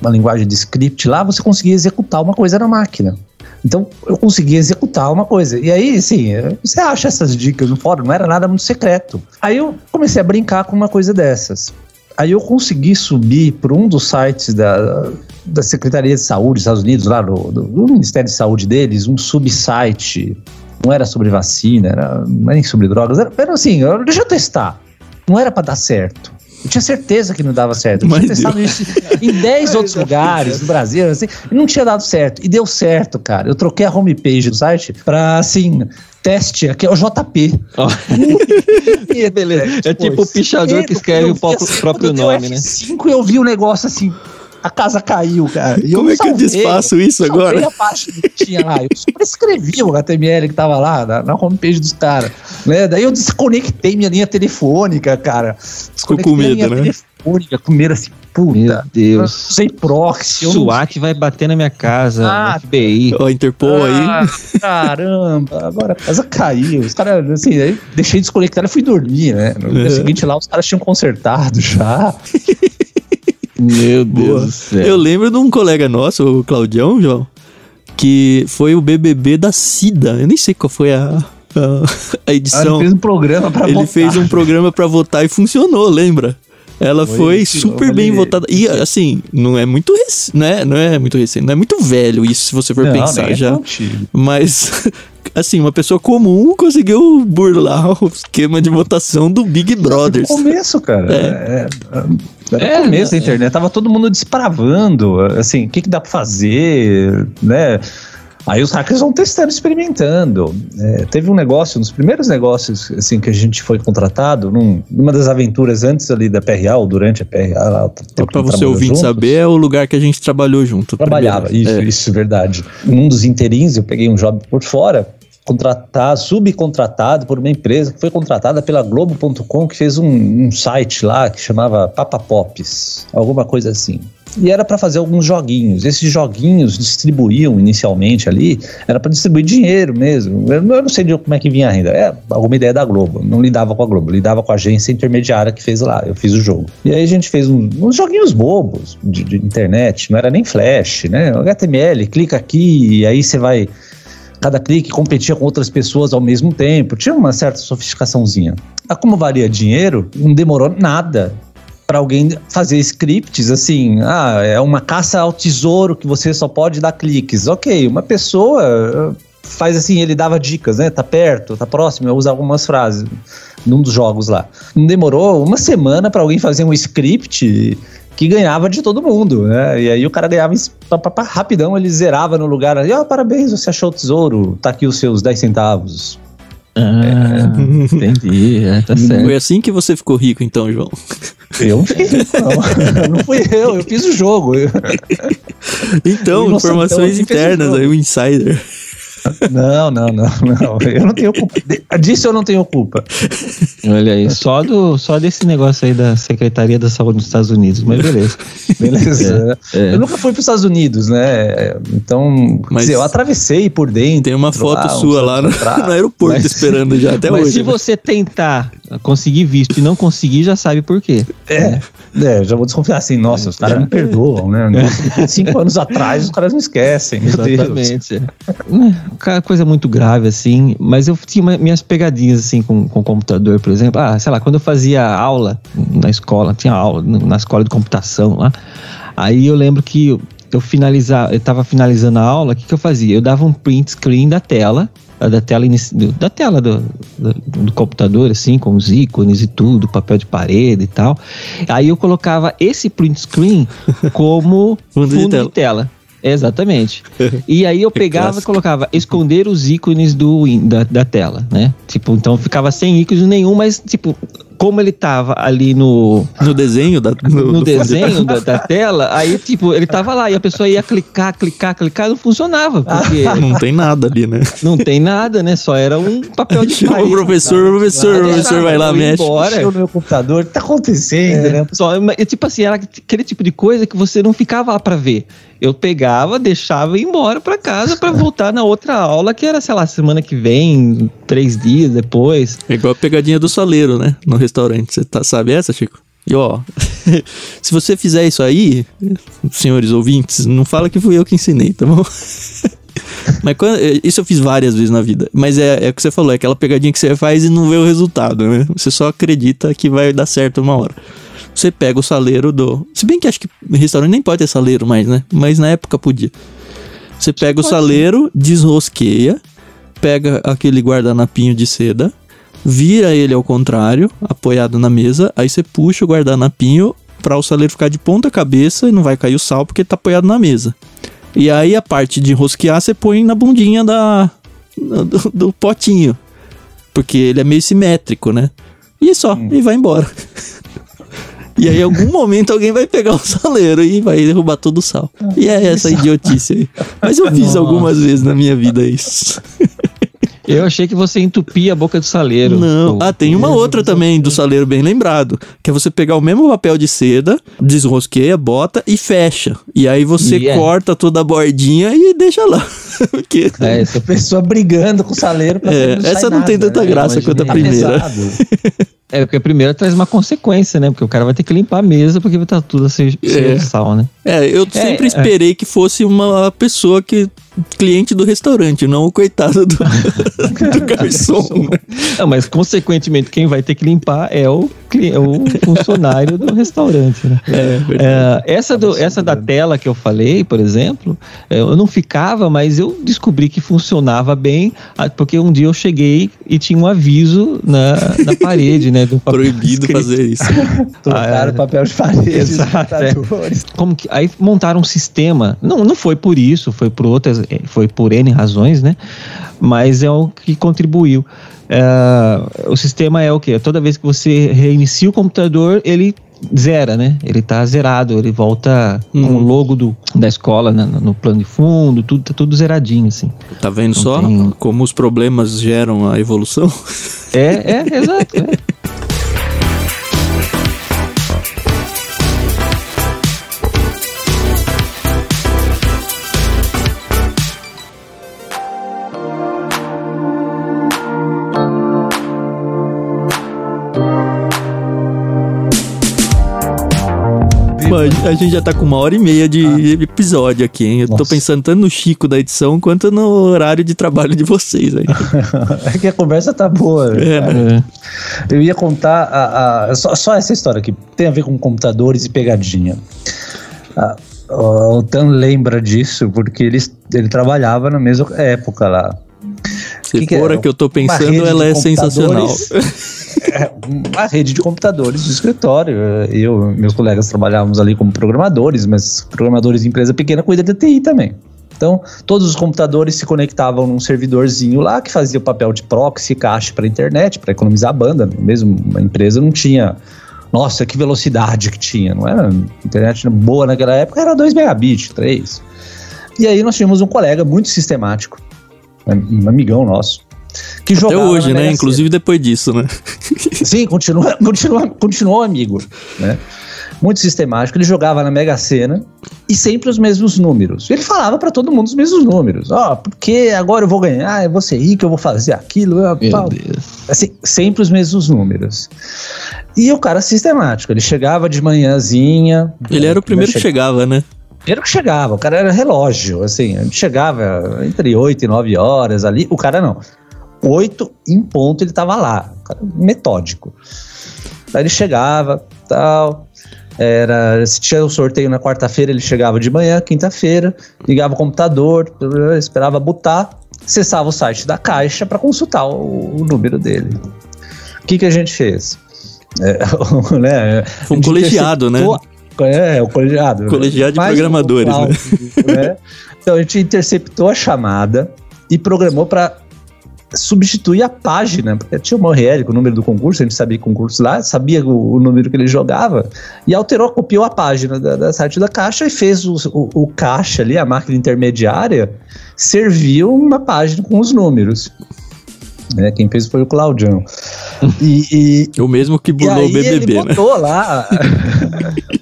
[0.00, 3.16] uma linguagem de script lá, você conseguia executar uma coisa na máquina.
[3.64, 5.58] Então eu conseguia executar uma coisa.
[5.58, 6.32] E aí, assim,
[6.62, 9.22] você acha essas dicas no fórum, não era nada muito secreto.
[9.40, 11.72] Aí eu comecei a brincar com uma coisa dessas.
[12.16, 15.10] Aí eu consegui subir para um dos sites da,
[15.46, 19.06] da Secretaria de Saúde dos Estados Unidos, lá do, do, do Ministério de Saúde deles,
[19.06, 20.36] um subsite.
[20.84, 24.26] Não era sobre vacina, era, não era nem sobre drogas, era, era assim, deixa eu
[24.26, 24.80] testar.
[25.28, 26.32] Não era para dar certo.
[26.64, 28.04] Eu tinha certeza que não dava certo.
[28.04, 28.84] Eu Mas tinha testado isso
[29.20, 32.44] em 10 outros lugares no Brasil, assim, e não tinha dado certo.
[32.44, 33.48] E deu certo, cara.
[33.48, 35.82] Eu troquei a homepage do site pra, assim,
[36.22, 37.60] teste, aqui é o JP.
[37.76, 37.88] Oh.
[39.32, 39.88] Beleza.
[39.88, 42.56] É, tipo o pichador que escreve o próprio, assim, próprio nome, né?
[42.56, 44.12] Cinco eu vi o negócio assim,
[44.62, 45.80] a casa caiu, cara.
[45.84, 47.66] E Como é que eu desfaço isso agora?
[47.66, 48.78] a parte que tinha lá.
[48.82, 52.30] Eu só escrevi o HTML que tava lá na, na homepage dos caras.
[52.64, 52.86] Né?
[52.86, 55.56] Daí eu desconectei minha linha telefônica, cara.
[55.58, 56.82] Ficou com medo, né?
[56.82, 58.58] Telefônica, com medo assim, puta.
[58.58, 59.50] Meu Deus.
[59.50, 60.46] Usei proxy.
[60.46, 62.26] SWAT vai bater na minha casa.
[62.26, 63.14] Ah, FBI.
[63.18, 64.60] Ó, Interpol ah, aí.
[64.60, 66.80] Caramba, agora a casa caiu.
[66.80, 69.54] Os caras, assim, aí deixei desconectar e fui dormir, né?
[69.60, 69.90] No dia é.
[69.90, 72.14] seguinte lá, os caras tinham consertado já.
[73.62, 74.40] Meu Deus Boa.
[74.40, 74.80] do céu.
[74.80, 77.26] Eu lembro de um colega nosso, o Claudião, João,
[77.96, 80.18] que foi o BBB da Cida.
[80.20, 81.82] Eu nem sei qual foi a, a,
[82.26, 82.78] a edição.
[82.78, 83.76] Ah, ele fez um programa para votar.
[83.76, 86.36] Ele fez um programa para votar e funcionou, lembra?
[86.80, 88.44] Ela foi, foi super bem votada.
[88.48, 89.92] E assim, não é muito
[90.34, 90.64] né?
[90.64, 93.34] Não é muito recente, não é muito velho isso, se você for não, pensar é
[93.34, 93.58] já.
[94.12, 94.88] Mas
[95.34, 100.22] assim, uma pessoa comum conseguiu burlar o esquema de votação do Big Brother.
[100.22, 101.12] No começo, cara.
[101.12, 101.68] É.
[101.92, 102.04] É,
[102.58, 106.10] é, no começo da internet, tava todo mundo despravando, assim, o que, que dá pra
[106.10, 107.80] fazer, né?
[108.46, 110.54] Aí os hackers vão testando, experimentando.
[110.78, 115.12] É, teve um negócio, dos primeiros negócios assim que a gente foi contratado, num, numa
[115.12, 117.88] das aventuras antes ali da PRA ou durante a PRA.
[118.26, 120.96] Para você ouvir saber, é o lugar que a gente trabalhou junto.
[120.96, 121.70] Trabalhava, primeiro.
[121.70, 121.84] isso, é.
[121.84, 122.64] isso verdade.
[122.84, 125.08] Num dos interins, eu peguei um job por fora
[125.44, 131.04] contratado, subcontratado por uma empresa que foi contratada pela Globo.com, que fez um, um, site
[131.04, 134.00] lá que chamava Papa Pops, alguma coisa assim.
[134.40, 135.84] E era para fazer alguns joguinhos.
[135.84, 140.50] Esses joguinhos distribuíam inicialmente ali, era para distribuir dinheiro mesmo.
[140.50, 141.90] Eu não sei de como é que vinha a renda.
[141.90, 143.22] É alguma ideia da Globo.
[143.22, 146.02] Não lidava com a Globo, lidava com a agência intermediária que fez lá.
[146.06, 146.66] Eu fiz o jogo.
[146.84, 151.04] E aí a gente fez uns joguinhos bobos de, de internet, não era nem flash,
[151.10, 151.30] né?
[151.36, 153.68] HTML, clica aqui e aí você vai
[154.42, 156.96] cada clique competia com outras pessoas ao mesmo tempo.
[156.96, 158.56] Tinha uma certa sofisticaçãozinha.
[158.88, 161.32] A como valia dinheiro, não demorou nada
[161.86, 166.80] para alguém fazer scripts assim, ah, é uma caça ao tesouro que você só pode
[166.80, 167.46] dar cliques.
[167.46, 170.90] Ok, uma pessoa eh, faz assim, ele dava dicas, né?
[170.90, 173.04] Tá perto, tá próximo, eu uso algumas frases
[173.64, 174.48] num dos jogos lá.
[174.74, 177.78] Não demorou uma semana para alguém fazer um script
[178.16, 179.82] que ganhava de todo mundo, né?
[179.82, 180.54] E aí o cara ganhava
[181.22, 184.86] rapidão, ele zerava no lugar ali, ó, oh, parabéns, você achou o tesouro, tá aqui
[184.86, 186.18] os seus 10 centavos.
[186.74, 187.94] Ah, é.
[187.94, 189.24] entendi, é, tá certo.
[189.24, 190.90] Foi assim que você ficou rico então, João?
[191.60, 191.84] Eu
[192.40, 194.54] não, não fui eu, eu fiz o jogo.
[196.04, 198.60] Então, informações internas, aí o insider.
[199.50, 200.78] Não, não, não, não.
[200.90, 201.54] Eu não tenho culpa.
[201.98, 203.04] Disso eu não tenho culpa.
[203.86, 207.82] Olha aí, só, do, só desse negócio aí da Secretaria da Saúde dos Estados Unidos,
[207.82, 208.36] mas beleza.
[208.78, 209.58] Beleza.
[209.74, 209.94] É, é.
[209.94, 211.74] Eu nunca fui para os Estados Unidos, né?
[211.92, 214.24] Então, mas dizer, eu atravessei por dentro.
[214.24, 215.50] Tem uma foto lá, sua lá no,
[215.86, 217.44] no aeroporto mas, esperando já até mas hoje.
[217.44, 217.64] Mas se né?
[217.64, 221.24] você tentar conseguir visto e não conseguir, já sabe por quê.
[221.48, 221.80] É,
[222.20, 224.70] é já vou desconfiar assim, nossa, os caras me perdoam, né?
[225.28, 228.18] Cinco anos atrás os caras não esquecem, meu Exatamente.
[228.18, 228.94] Deus.
[229.44, 233.72] Coisa muito grave, assim, mas eu tinha minhas pegadinhas, assim, com, com o computador, por
[233.72, 234.00] exemplo.
[234.00, 238.36] Ah, sei lá, quando eu fazia aula na escola, tinha aula na escola de computação
[238.36, 238.52] lá,
[239.16, 240.18] aí eu lembro que
[240.52, 243.14] eu finalizar, eu tava finalizando a aula, o que, que eu fazia?
[243.14, 244.88] Eu dava um print screen da tela
[245.28, 245.64] da tela,
[246.18, 246.84] da tela do,
[247.18, 251.16] do, do, computador, assim, com os ícones e tudo, papel de parede e tal.
[251.68, 253.68] Aí eu colocava esse print screen
[254.12, 255.44] como fundo, fundo de tela.
[255.44, 255.90] De tela.
[256.22, 257.02] Exatamente.
[257.48, 261.74] E aí eu pegava e colocava esconder os ícones do, da, da tela, né?
[261.86, 264.16] Tipo, então ficava sem ícones nenhum, mas tipo,
[264.58, 266.26] como ele tava ali no.
[266.40, 267.12] No desenho da.
[267.22, 270.82] No, no desenho da, da, tela, aí, tipo, ele tava lá e a pessoa ia
[270.82, 272.82] clicar, clicar, clicar, não funcionava.
[272.82, 273.24] Porque.
[273.40, 274.40] não tem nada ali, né?
[274.62, 275.56] Não tem nada, né?
[275.56, 279.22] Só era um papel de O professor, o professor, o professor vai lá, mexe.
[279.22, 279.68] Embora.
[279.68, 281.66] o meu computador, o que tá acontecendo, é, né?
[281.72, 281.92] Só,
[282.26, 285.26] tipo assim, era aquele tipo de coisa que você não ficava lá pra ver.
[285.60, 289.60] Eu pegava, deixava e ia embora pra casa pra voltar na outra aula, que era,
[289.60, 292.58] sei lá, semana que vem, três dias depois.
[292.68, 294.14] É igual a pegadinha do saleiro, né?
[294.26, 294.92] No restaurante.
[294.92, 295.98] Você tá, sabe essa, Chico?
[296.26, 296.60] E ó,
[297.62, 298.84] se você fizer isso aí,
[299.50, 302.04] senhores ouvintes, não fala que fui eu que ensinei, tá bom?
[303.42, 305.26] Mas quando, é, isso eu fiz várias vezes na vida.
[305.32, 307.70] Mas é, é o que você falou, é aquela pegadinha que você faz e não
[307.70, 308.66] vê o resultado, né?
[308.76, 310.94] Você só acredita que vai dar certo uma hora.
[311.54, 312.86] Você pega o saleiro do.
[312.92, 315.24] Se bem que acho que restaurante nem pode ter saleiro mais, né?
[315.32, 316.30] Mas na época podia.
[317.18, 319.40] Você pega o saleiro, desrosqueia,
[320.02, 322.12] pega aquele guardanapinho de seda,
[322.64, 326.92] vira ele ao contrário, apoiado na mesa, aí você puxa o guardanapinho
[327.22, 329.88] para o saleiro ficar de ponta cabeça e não vai cair o sal porque ele
[329.88, 330.74] tá apoiado na mesa.
[331.36, 334.28] E aí a parte de rosquear você põe na bundinha da
[334.76, 336.18] do, do potinho,
[336.92, 338.50] porque ele é meio simétrico, né?
[339.00, 339.48] E só, hum.
[339.52, 340.10] e vai embora.
[341.58, 344.82] E aí, em algum momento, alguém vai pegar o saleiro e vai derrubar todo o
[344.82, 345.10] sal.
[345.36, 346.68] E é essa idiotice aí.
[347.00, 349.40] Mas eu fiz algumas vezes na minha vida isso.
[350.46, 352.58] Eu achei que você entupia a boca do saleiro.
[352.58, 352.98] Não.
[353.00, 356.48] Ah, tem uma outra também do saleiro bem lembrado, que é você pegar o mesmo
[356.48, 359.56] papel de seda, desrosqueia, bota e fecha.
[359.74, 360.60] E aí você yeah.
[360.60, 362.66] corta toda a bordinha e deixa lá.
[363.10, 363.50] Porque...
[363.60, 366.80] É, essa pessoa brigando com o saleiro pra é, não Essa não nada, tem tanta
[366.80, 366.86] né?
[366.86, 368.12] graça quanto a primeira.
[369.12, 370.90] É, porque a primeira traz uma consequência, né?
[370.90, 373.50] Porque o cara vai ter que limpar a mesa porque vai estar tudo assim, cheio
[373.50, 373.54] é.
[373.56, 374.06] de sal, né?
[374.24, 375.06] É, eu é, sempre é.
[375.06, 377.28] esperei que fosse uma pessoa que
[377.78, 381.68] cliente do restaurante, não o coitado do, do garçom.
[382.18, 384.70] Não, mas consequentemente quem vai ter que limpar é o
[385.18, 387.26] o funcionário do restaurante.
[387.26, 387.40] Né?
[387.48, 391.16] É, é, essa, do, essa da tela que eu falei, por exemplo,
[391.48, 395.74] é, eu não ficava, mas eu descobri que funcionava bem, ah, porque um dia eu
[395.74, 399.06] cheguei e tinha um aviso na, na parede, né?
[399.06, 399.92] Do Proibido escrito.
[399.92, 400.44] fazer isso.
[401.02, 401.52] Trocaram ah, é.
[401.52, 402.30] papel de parede.
[402.30, 402.94] Exato.
[402.94, 403.14] É.
[403.76, 405.56] Como que, aí montaram um sistema.
[405.60, 408.96] Não, não foi por isso, foi por outras, é, foi por N razões, né?
[409.60, 411.24] Mas é o que contribuiu.
[411.68, 413.58] É, o sistema é o que?
[413.58, 416.14] Toda vez que você reinicia o computador, ele
[416.56, 417.16] zera, né?
[417.22, 419.26] Ele tá zerado, ele volta hum.
[419.26, 420.88] com o logo do, da escola né?
[421.00, 423.30] no plano de fundo, tudo tá tudo zeradinho, assim.
[423.60, 424.52] Tá vendo Não só tem...
[424.58, 426.70] como os problemas geram a evolução?
[427.32, 428.36] É, é, exato.
[428.36, 428.58] É.
[447.94, 450.02] a gente já tá com uma hora e meia de ah.
[450.02, 451.00] episódio aqui, hein?
[451.02, 451.24] Eu Nossa.
[451.24, 455.04] tô pensando tanto no Chico da edição quanto no horário de trabalho de vocês aí.
[455.94, 457.14] é que a conversa tá boa.
[457.20, 457.84] É, né?
[458.50, 460.94] Eu ia contar a, a só, só, essa história aqui.
[461.16, 462.96] Tem a ver com computadores e pegadinha.
[463.96, 464.16] Ah,
[464.50, 466.78] o Tan lembra disso porque ele,
[467.12, 469.16] ele trabalhava na mesma época lá.
[470.02, 472.48] Se que que a que eu tô pensando, ela é sensacional.
[473.52, 475.96] é uma rede de computadores de escritório.
[476.30, 481.00] Eu meus colegas trabalhávamos ali como programadores, mas programadores de empresa pequena cuida de TI
[481.00, 481.34] também.
[481.76, 486.34] Então, todos os computadores se conectavam num servidorzinho lá que fazia o papel de proxy,
[486.34, 488.28] caixa para internet, para economizar a banda.
[488.38, 489.96] Mesmo uma empresa não tinha.
[490.52, 492.14] Nossa, que velocidade que tinha.
[492.14, 492.50] Não era
[492.84, 495.62] internet boa naquela época, era 2 megabits, 3.
[496.38, 498.40] E aí nós tínhamos um colega muito sistemático,
[499.06, 500.20] um amigão nosso,
[500.84, 501.70] que Até hoje, né?
[501.70, 502.86] Inclusive depois disso, né?
[503.64, 505.82] Sim, continua, continua, continuou amigo,
[506.18, 506.38] né?
[507.00, 509.04] Muito sistemático, ele jogava na Mega Sena
[509.48, 510.88] e sempre os mesmos números.
[510.90, 512.70] Ele falava para todo mundo os mesmos números.
[512.70, 515.96] Ó, oh, porque agora eu vou ganhar, eu vou ser rico, eu vou fazer aquilo.
[515.96, 516.48] Meu tal.
[516.48, 517.08] Deus.
[517.08, 518.88] Assim, sempre os mesmos números.
[519.76, 522.72] E o cara sistemático, ele chegava de manhãzinha.
[522.90, 524.22] Ele era o primeiro que chegava, né?
[524.60, 529.44] Primeiro que chegava, o cara era relógio, assim, chegava entre 8 e 9 horas ali,
[529.50, 529.98] o cara não.
[530.62, 532.52] 8 em ponto ele estava lá,
[532.94, 533.74] metódico.
[534.72, 536.46] Aí ele chegava, tal,
[536.98, 540.74] era, se tinha o um sorteio na quarta-feira, ele chegava de manhã, quinta-feira,
[541.06, 542.12] ligava o computador,
[542.56, 543.50] esperava botar,
[543.84, 547.10] acessava o site da Caixa para consultar o, o, número dele.
[548.02, 548.98] O que, que a gente fez?
[549.60, 549.78] É,
[550.38, 552.00] né, Foi um colegiado, né?
[552.60, 553.66] É, o colegiado.
[553.66, 555.16] Colegiado de programadores, um né?
[555.74, 555.96] né?
[556.42, 558.28] Então a gente interceptou a chamada
[558.68, 559.56] e programou para
[560.34, 563.78] substituir a página, porque tinha o URL com o número do concurso, a gente sabia
[563.78, 566.28] concurso lá, sabia o, o, número que ele jogava,
[566.66, 570.06] e alterou, copiou a página da, da site da Caixa e fez o, o, o,
[570.06, 572.10] caixa ali, a máquina intermediária,
[572.56, 574.90] serviu uma página com os números.
[575.94, 577.22] Né, quem fez foi o Claudião.
[578.00, 580.24] E, e, o mesmo que burlou o BBB, ele né?
[580.24, 581.06] botou lá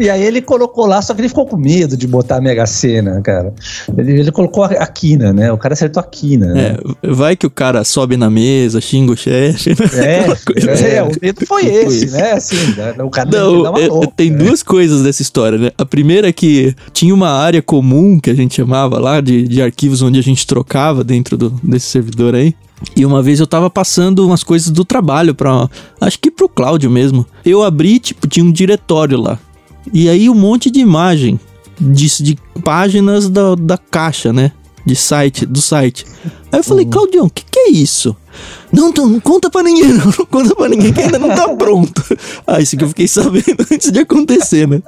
[0.00, 2.66] E aí ele colocou lá, só que ele ficou com medo de botar a Mega
[2.66, 3.52] Sena, cara.
[3.96, 5.50] Ele, ele colocou a, a quina, né?
[5.52, 6.54] O cara acertou a quina.
[6.54, 6.76] Né?
[7.02, 9.70] É, vai que o cara sobe na mesa, xinga o chefe.
[9.70, 10.26] Né?
[10.88, 12.32] É, é, o medo foi esse, né?
[12.32, 12.56] Assim,
[13.02, 14.38] o cara Não, é, louca, tem né?
[14.38, 15.70] duas coisas dessa história, né?
[15.76, 19.62] A primeira é que tinha uma área comum que a gente chamava lá de, de
[19.62, 22.54] arquivos onde a gente trocava dentro do, desse servidor aí.
[22.96, 25.68] E uma vez eu tava passando umas coisas do trabalho para,
[26.00, 27.26] acho que pro Cláudio mesmo.
[27.44, 29.38] Eu abri, tipo, tinha um diretório lá.
[29.92, 31.38] E aí um monte de imagem
[31.80, 34.52] de, de páginas da, da caixa, né?
[34.84, 36.06] De site, do site.
[36.50, 36.90] Aí eu falei, uhum.
[36.90, 38.16] Claudião, o que, que é isso?
[38.72, 41.48] Não, não, não conta pra ninguém, não, não conta pra ninguém que ainda não tá
[41.48, 42.02] pronto.
[42.46, 44.82] Ah, isso que eu fiquei sabendo antes de acontecer, né?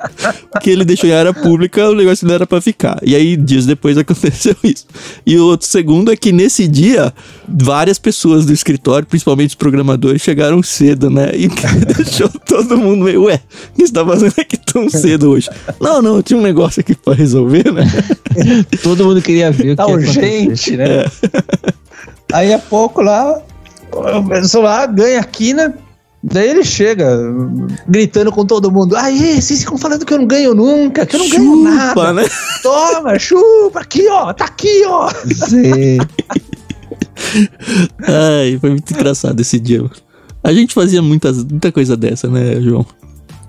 [0.51, 2.99] Porque ele deixou em área pública, o negócio não era pra ficar.
[3.03, 4.87] E aí, dias depois aconteceu isso.
[5.27, 7.13] E o outro segundo é que nesse dia,
[7.49, 11.31] várias pessoas do escritório, principalmente os programadores, chegaram cedo, né?
[11.35, 11.49] E
[11.97, 13.41] deixou todo mundo meio, ué,
[13.73, 15.49] o que você tá fazendo aqui tão cedo hoje?
[15.81, 17.85] Não, não, tinha um negócio aqui pra resolver, né?
[18.83, 21.05] todo mundo queria ver o tá que urgente, né?
[21.05, 21.80] É.
[22.33, 23.43] Aí a pouco lá,
[23.93, 25.75] o pessoal lá ganha a quina.
[26.23, 27.19] Daí ele chega
[27.89, 31.21] gritando com todo mundo: Aí, vocês ficam falando que eu não ganho nunca, que eu
[31.21, 32.13] não chupa, ganho nada.
[32.13, 32.25] Né?
[32.63, 35.09] Toma, chupa, aqui ó, tá aqui ó.
[35.49, 35.99] Sim.
[38.07, 39.83] Ai, foi muito engraçado esse dia.
[40.45, 42.85] A gente fazia muitas, muita coisa dessa, né, João?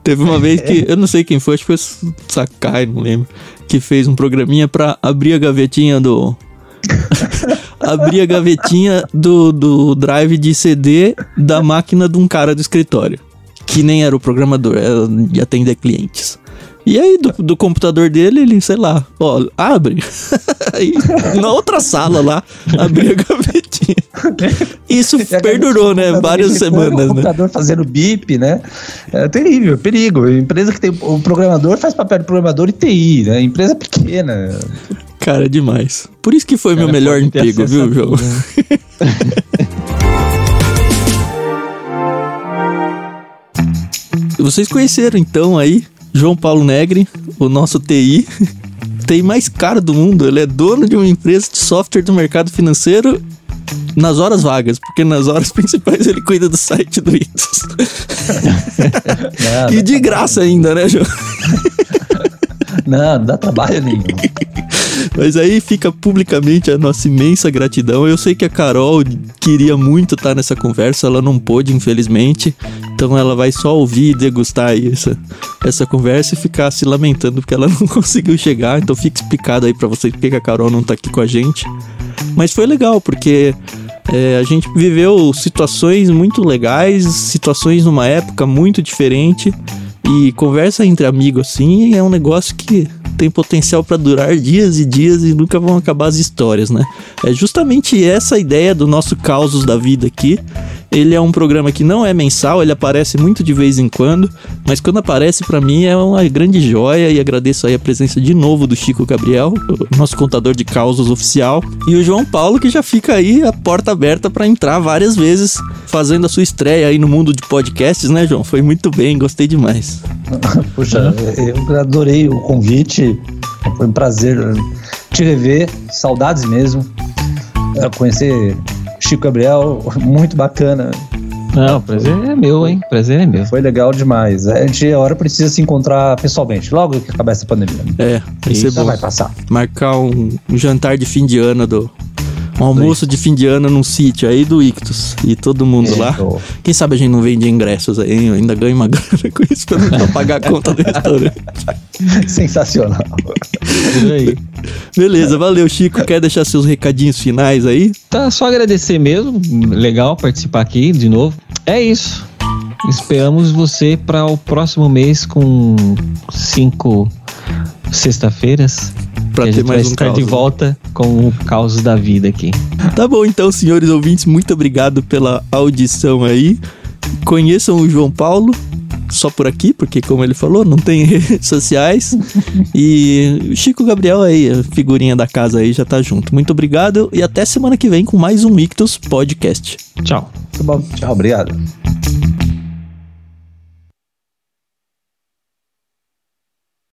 [0.03, 3.02] Teve uma vez que, eu não sei quem foi, acho que foi o Sakai, não
[3.02, 3.28] lembro,
[3.68, 6.36] que fez um programinha pra abrir a gavetinha do,
[7.84, 13.20] abri a gavetinha do, do drive de CD da máquina de um cara do escritório.
[13.66, 16.38] que nem era o programador, era de atender clientes.
[16.86, 20.03] E aí, do, do, computador dele, ele, sei lá, ó, abre.
[20.74, 20.94] aí,
[21.40, 22.44] na outra sala lá,
[22.78, 23.95] abriu a gavetinha.
[24.90, 26.12] Isso perdurou, né?
[26.20, 27.06] Várias semanas, né?
[27.06, 28.62] O computador fazendo bip, né?
[29.12, 30.28] É terrível, perigo.
[30.28, 30.90] Empresa que tem.
[31.02, 33.41] O programador faz papel de programador e TI, né?
[33.41, 34.58] Empresa pequena.
[35.20, 36.08] Cara, demais.
[36.22, 38.16] Por isso que foi Cara, meu melhor emprego, viu, João?
[44.40, 45.84] Vocês conheceram então aí
[46.14, 47.08] João Paulo Negri,
[47.40, 48.28] o nosso TI,
[49.08, 50.28] TI mais caro do mundo.
[50.28, 53.22] Ele é dono de uma empresa de software do mercado financeiro
[53.96, 57.62] nas horas vagas, porque nas horas principais ele cuida do site do Itos.
[59.72, 61.06] e de graça ainda, né, João?
[62.86, 64.04] Não, não dá trabalho nenhum.
[65.18, 68.07] Mas aí fica publicamente a nossa imensa gratidão.
[68.07, 69.03] Eu sei que a Carol
[69.40, 72.56] queria muito estar nessa conversa, ela não pôde, infelizmente.
[72.94, 75.18] Então ela vai só ouvir e degustar essa,
[75.65, 78.82] essa conversa e ficar se lamentando porque ela não conseguiu chegar.
[78.82, 81.65] Então fica explicado aí para vocês porque a Carol não tá aqui com a gente.
[82.36, 83.53] Mas foi legal, porque
[84.11, 89.53] é, a gente viveu situações muito legais, situações numa época muito diferente.
[90.03, 92.88] E conversa entre amigos assim é um negócio que
[93.18, 96.84] tem potencial para durar dias e dias e nunca vão acabar as histórias, né?
[97.26, 100.40] É justamente essa ideia do nosso Causos da Vida aqui.
[100.92, 104.30] Ele é um programa que não é mensal, ele aparece muito de vez em quando,
[104.68, 108.34] mas quando aparece para mim é uma grande joia e agradeço aí a presença de
[108.34, 109.54] novo do Chico Gabriel,
[109.98, 113.94] nosso contador de causos oficial, e o João Paulo que já fica aí a porta
[113.94, 115.58] aberta para entrar várias vezes,
[115.88, 118.44] fazendo a sua estreia aí no mundo de podcasts, né, João?
[118.44, 120.02] Foi muito bem, gostei demais.
[120.76, 123.18] Puxa, eu adorei o convite,
[123.78, 124.38] foi um prazer
[125.14, 126.86] te rever, saudades mesmo.
[127.98, 128.58] Conhecer
[129.02, 130.91] Chico Gabriel, muito bacana.
[131.53, 132.80] Não, o prazer é meu, hein?
[132.86, 133.45] O prazer é meu.
[133.45, 134.48] Foi legal demais.
[134.48, 137.84] A gente, a hora precisa se encontrar pessoalmente, logo que acabar essa pandemia.
[137.99, 139.34] É, isso vai passar.
[139.49, 141.91] Marcar um, um jantar de fim de ano do,
[142.60, 145.15] um almoço de fim de ano num sítio aí do Ictus.
[145.23, 146.18] E todo mundo lá.
[146.64, 148.28] Quem sabe a gente não vende ingressos aí, hein?
[148.28, 151.41] Eu ainda ganho uma grana com isso pra não pagar a conta do restaurante.
[152.28, 153.03] Sensacional.
[154.95, 156.03] Beleza, valeu, Chico.
[156.06, 157.91] Quer deixar seus recadinhos finais aí?
[158.10, 159.41] Tá, só agradecer mesmo.
[159.69, 161.36] Legal participar aqui de novo.
[161.65, 162.26] É isso.
[162.90, 165.76] Esperamos você para o próximo mês com
[166.32, 167.07] cinco
[167.91, 168.91] sexta-feiras
[169.34, 172.52] Pra ter mais um estar de volta com o caos da vida aqui.
[172.95, 176.60] Tá bom, então, senhores ouvintes, muito obrigado pela audição aí.
[177.23, 178.53] Conheçam o João Paulo,
[179.10, 182.18] só por aqui, porque como ele falou, não tem redes sociais.
[182.76, 186.34] e o Chico Gabriel aí, a figurinha da casa aí, já tá junto.
[186.34, 189.78] Muito obrigado e até semana que vem com mais um Ictus Podcast.
[190.03, 190.30] Tchau.
[190.52, 190.82] Tá bom.
[190.95, 191.56] Tchau, obrigado.